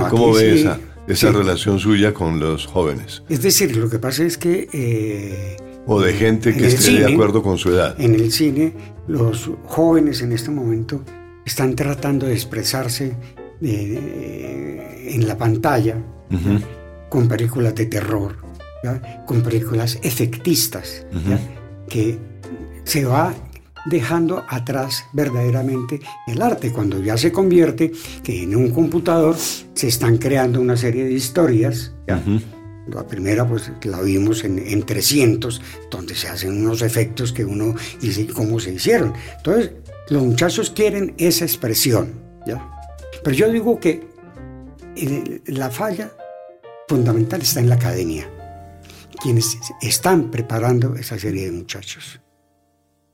cómo 0.10 0.34
ve 0.34 0.62
esa, 0.62 0.80
esa 1.08 1.32
relación 1.32 1.80
suya 1.80 2.14
con 2.14 2.40
los 2.40 2.66
jóvenes? 2.66 3.24
Es 3.30 3.42
decir, 3.42 3.76
lo 3.76 3.90
que 3.90 4.00
pasa 4.00 4.24
es 4.24 4.38
que... 4.38 4.68
Eh, 4.74 5.58
o 5.88 6.02
de 6.02 6.14
gente 6.14 6.56
que 6.56 6.68
esté 6.68 6.94
de 7.00 7.14
acuerdo 7.14 7.44
con 7.44 7.58
su 7.58 7.70
edad. 7.70 8.00
En 8.00 8.16
el 8.16 8.32
cine, 8.32 8.74
los 9.08 9.52
jóvenes 9.66 10.22
en 10.22 10.32
este 10.32 10.50
momento 10.50 11.04
están 11.46 11.76
tratando 11.76 12.26
de 12.26 12.34
expresarse 12.34 13.16
en 13.62 15.28
la 15.28 15.38
pantalla 15.38 15.98
con 17.10 17.28
películas 17.28 17.76
de 17.76 17.86
terror, 17.86 18.38
con 19.28 19.44
películas 19.44 20.00
efectistas, 20.02 21.06
que 21.88 22.18
se 22.84 23.06
va 23.06 23.34
dejando 23.86 24.44
atrás 24.50 25.06
verdaderamente 25.14 26.02
el 26.28 26.42
arte, 26.42 26.72
cuando 26.72 27.02
ya 27.02 27.18
se 27.18 27.32
convierte 27.32 27.92
que 28.24 28.44
en 28.44 28.56
un 28.56 28.72
computador 28.72 29.36
se 29.38 29.88
están 29.88 30.18
creando 30.18 30.60
una 30.60 30.78
serie 30.78 31.06
de 31.06 31.14
historias. 31.14 31.94
La 32.88 33.08
primera 33.08 33.48
pues 33.48 33.72
la 33.84 34.02
vimos 34.02 34.44
en, 34.44 34.60
en, 34.60 34.84
300, 34.84 35.62
donde 35.90 36.14
se 36.14 36.28
hacen 36.28 36.52
unos 36.52 36.84
efectos 36.84 37.34
que 37.34 37.44
uno 37.44 37.74
dice 38.00 38.28
cómo 38.28 38.60
se 38.60 38.74
hicieron. 38.74 39.14
Entonces, 39.38 39.72
los 40.10 40.22
muchachos 40.22 40.70
quieren 40.70 41.16
esa 41.18 41.46
expresión. 41.46 42.14
¿ya? 42.46 42.72
Pero 43.24 43.36
yo 43.36 43.52
digo 43.52 43.80
que 43.80 44.08
la 45.48 45.72
falla 45.72 46.12
fundamental 46.88 47.42
está 47.42 47.60
en 47.60 47.70
la 47.70 47.76
academia, 47.76 48.30
quienes 49.22 49.58
están 49.82 50.30
preparando 50.30 50.96
esa 50.96 51.18
serie 51.18 51.46
de 51.46 51.52
muchachos. 51.52 52.20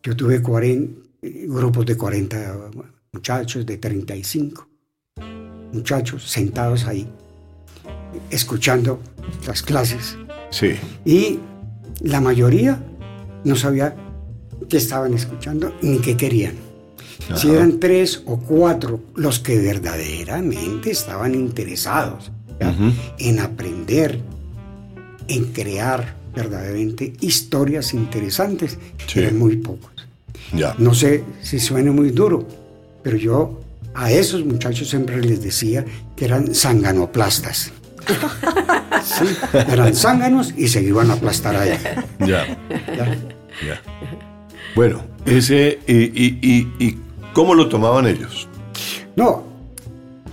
Yo 0.04 0.16
tuve 0.16 0.42
40, 0.42 1.02
grupos 1.48 1.86
de 1.86 1.98
40 1.98 2.72
muchachos, 3.12 3.66
de 3.66 3.78
35 3.78 4.68
muchachos 5.74 6.30
sentados 6.30 6.86
ahí, 6.86 7.08
escuchando 8.30 9.00
las 9.46 9.62
clases. 9.62 10.18
Sí. 10.50 10.74
Y 11.06 11.40
la 12.02 12.20
mayoría 12.20 12.82
no 13.44 13.56
sabía 13.56 13.96
qué 14.70 14.78
estaban 14.78 15.14
escuchando 15.14 15.74
ni 15.82 16.00
qué 16.00 16.18
querían. 16.18 16.56
Si 17.36 17.50
eran 17.50 17.80
tres 17.80 18.24
o 18.26 18.38
cuatro 18.38 19.00
los 19.16 19.40
que 19.40 19.58
verdaderamente 19.58 20.92
estaban 20.92 21.34
interesados 21.36 22.32
en 23.20 23.40
aprender, 23.40 24.20
en 25.28 25.46
crear 25.54 26.16
verdaderamente 26.36 27.14
historias 27.22 27.94
interesantes, 27.94 28.78
eran 29.16 29.38
muy 29.38 29.58
pocos. 29.58 29.91
No 30.78 30.94
sé 30.94 31.24
si 31.42 31.60
suena 31.60 31.92
muy 31.92 32.12
duro, 32.12 32.48
pero 33.04 33.18
yo 33.18 33.62
a 33.94 34.12
esos 34.12 34.46
muchachos 34.46 34.90
siempre 34.90 35.22
les 35.22 35.42
decía 35.42 35.86
que 36.16 36.26
eran 36.26 36.54
sanganoplastas. 36.54 37.72
sí, 39.04 39.26
eran 39.54 39.94
zánganos 39.96 40.54
y 40.58 40.68
se 40.68 40.82
iban 40.82 41.10
a 41.12 41.14
aplastar 41.14 41.56
ahí. 41.56 41.78
Ya. 42.20 42.46
Ya. 43.66 43.82
Bueno, 44.76 45.04
ese, 45.26 45.80
y, 45.88 46.02
y, 46.42 46.98
cómo 47.34 47.54
lo 47.56 47.68
tomaban 47.68 48.08
ellos? 48.08 48.48
No, 49.16 49.44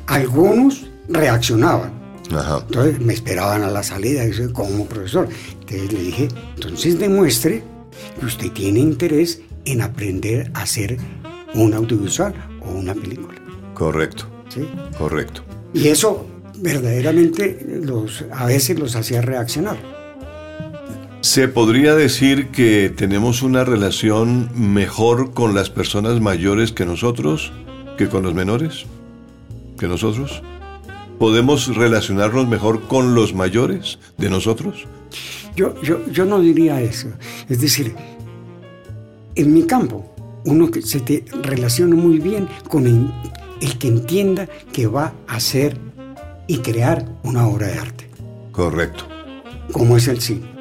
algunos 0.06 0.86
reaccionaban. 1.08 1.98
Entonces 2.30 3.00
me 3.00 3.14
esperaban 3.14 3.62
a 3.62 3.70
la 3.70 3.82
salida, 3.82 4.22
como 4.52 4.86
profesor. 4.86 5.28
Entonces 5.60 5.92
le 5.92 6.00
dije, 6.00 6.28
entonces 6.56 6.98
demuestre 6.98 7.62
que 8.18 8.26
usted 8.26 8.50
tiene 8.52 8.80
interés 8.80 9.40
en 9.64 9.82
aprender 9.82 10.50
a 10.54 10.62
hacer 10.62 10.96
un 11.54 11.74
audiovisual 11.74 12.34
o 12.60 12.70
una 12.70 12.94
película. 12.94 13.38
Correcto. 13.74 14.26
¿Sí? 14.48 14.66
Correcto. 14.96 15.42
Y 15.74 15.88
eso 15.88 16.26
verdaderamente 16.56 17.64
los, 17.82 18.24
a 18.32 18.46
veces 18.46 18.78
los 18.78 18.96
hacía 18.96 19.22
reaccionar. 19.22 19.76
¿Se 21.20 21.48
podría 21.48 21.94
decir 21.94 22.48
que 22.48 22.92
tenemos 22.94 23.42
una 23.42 23.64
relación 23.64 24.50
mejor 24.54 25.34
con 25.34 25.54
las 25.54 25.68
personas 25.68 26.20
mayores 26.20 26.72
que 26.72 26.86
nosotros, 26.86 27.52
que 27.96 28.08
con 28.08 28.22
los 28.22 28.34
menores? 28.34 28.86
¿Que 29.78 29.88
nosotros? 29.88 30.42
¿Podemos 31.18 31.74
relacionarnos 31.74 32.46
mejor 32.46 32.82
con 32.82 33.14
los 33.14 33.34
mayores 33.34 33.98
de 34.16 34.30
nosotros? 34.30 34.86
Yo, 35.56 35.80
yo, 35.82 35.98
yo 36.10 36.24
no 36.24 36.40
diría 36.40 36.80
eso. 36.80 37.08
Es 37.48 37.60
decir, 37.60 37.94
en 39.38 39.54
mi 39.54 39.62
campo, 39.62 40.04
uno 40.44 40.70
que 40.70 40.82
se 40.82 41.00
te 41.00 41.24
relaciona 41.42 41.94
muy 41.94 42.18
bien 42.18 42.48
con 42.68 42.86
el, 42.86 43.10
el 43.60 43.78
que 43.78 43.88
entienda 43.88 44.48
que 44.72 44.86
va 44.86 45.14
a 45.26 45.36
hacer 45.36 45.78
y 46.48 46.58
crear 46.58 47.06
una 47.22 47.46
obra 47.46 47.68
de 47.68 47.78
arte. 47.78 48.10
Correcto. 48.52 49.04
Como 49.72 49.96
es 49.96 50.08
el 50.08 50.20
cine. 50.20 50.58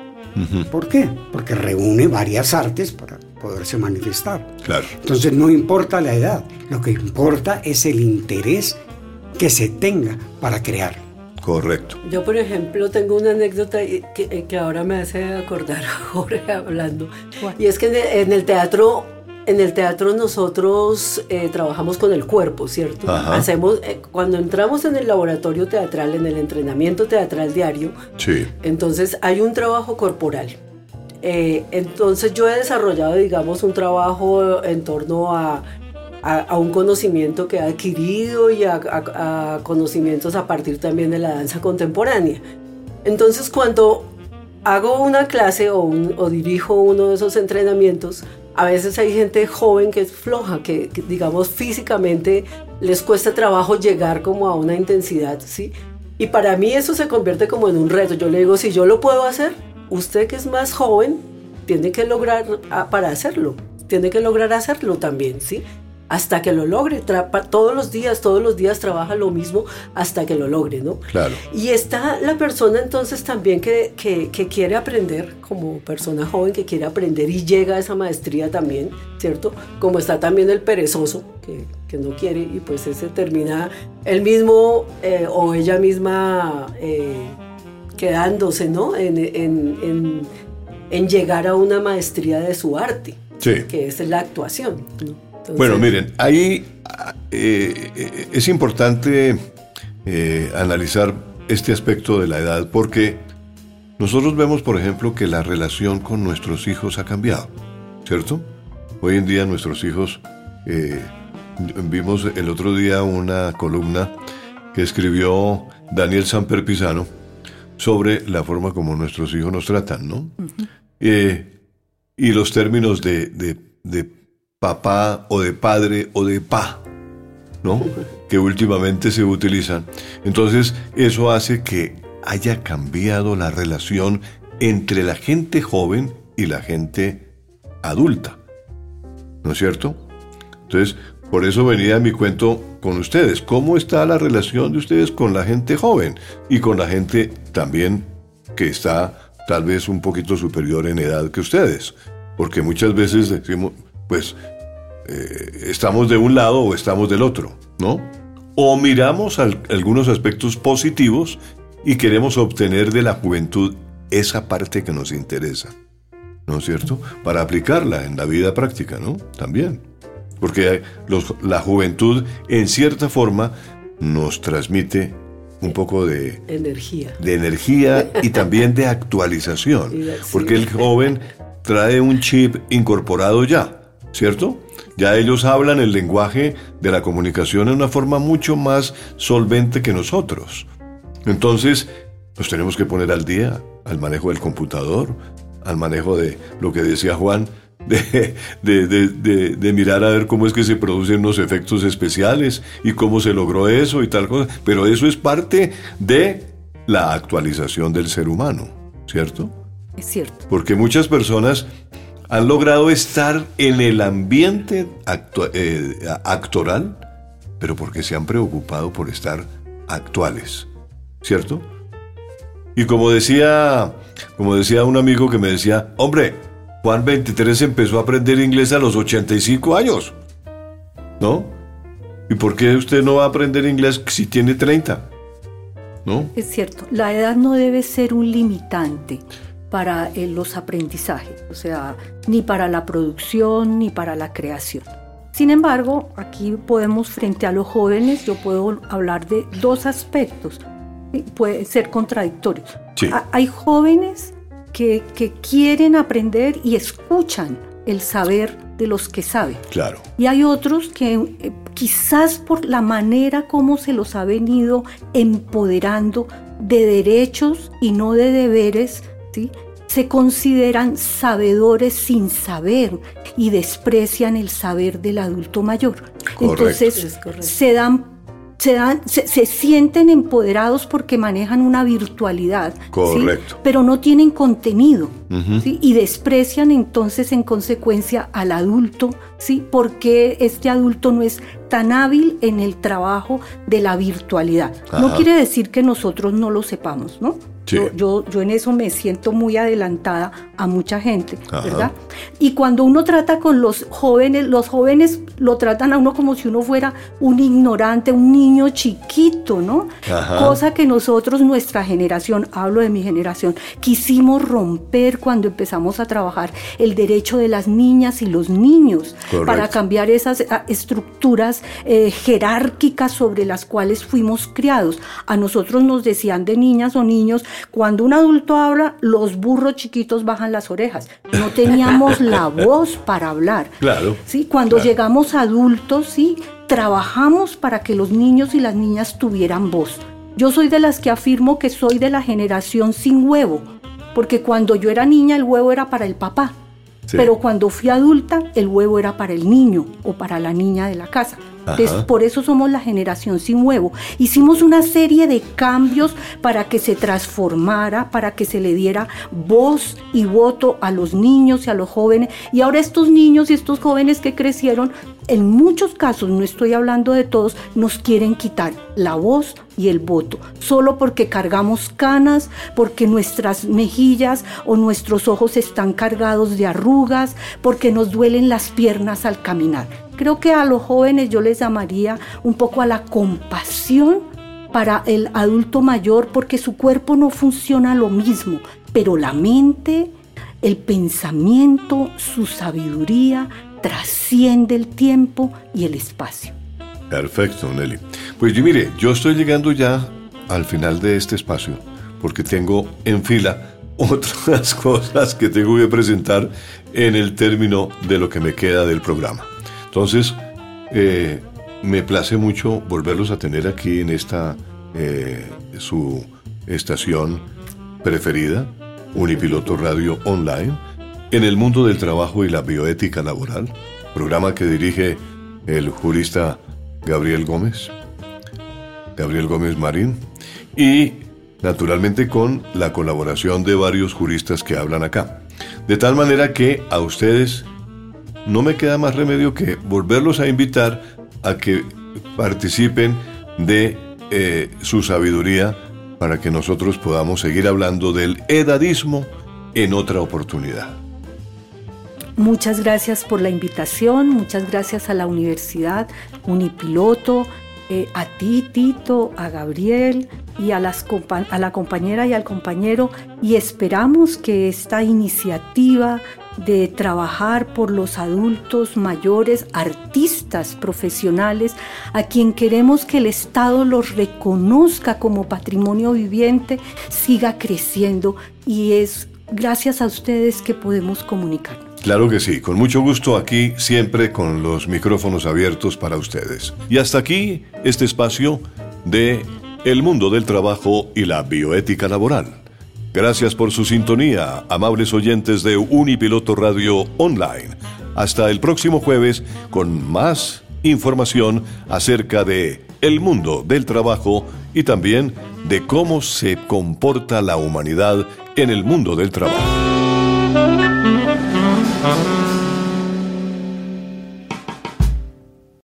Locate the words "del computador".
194.30-195.16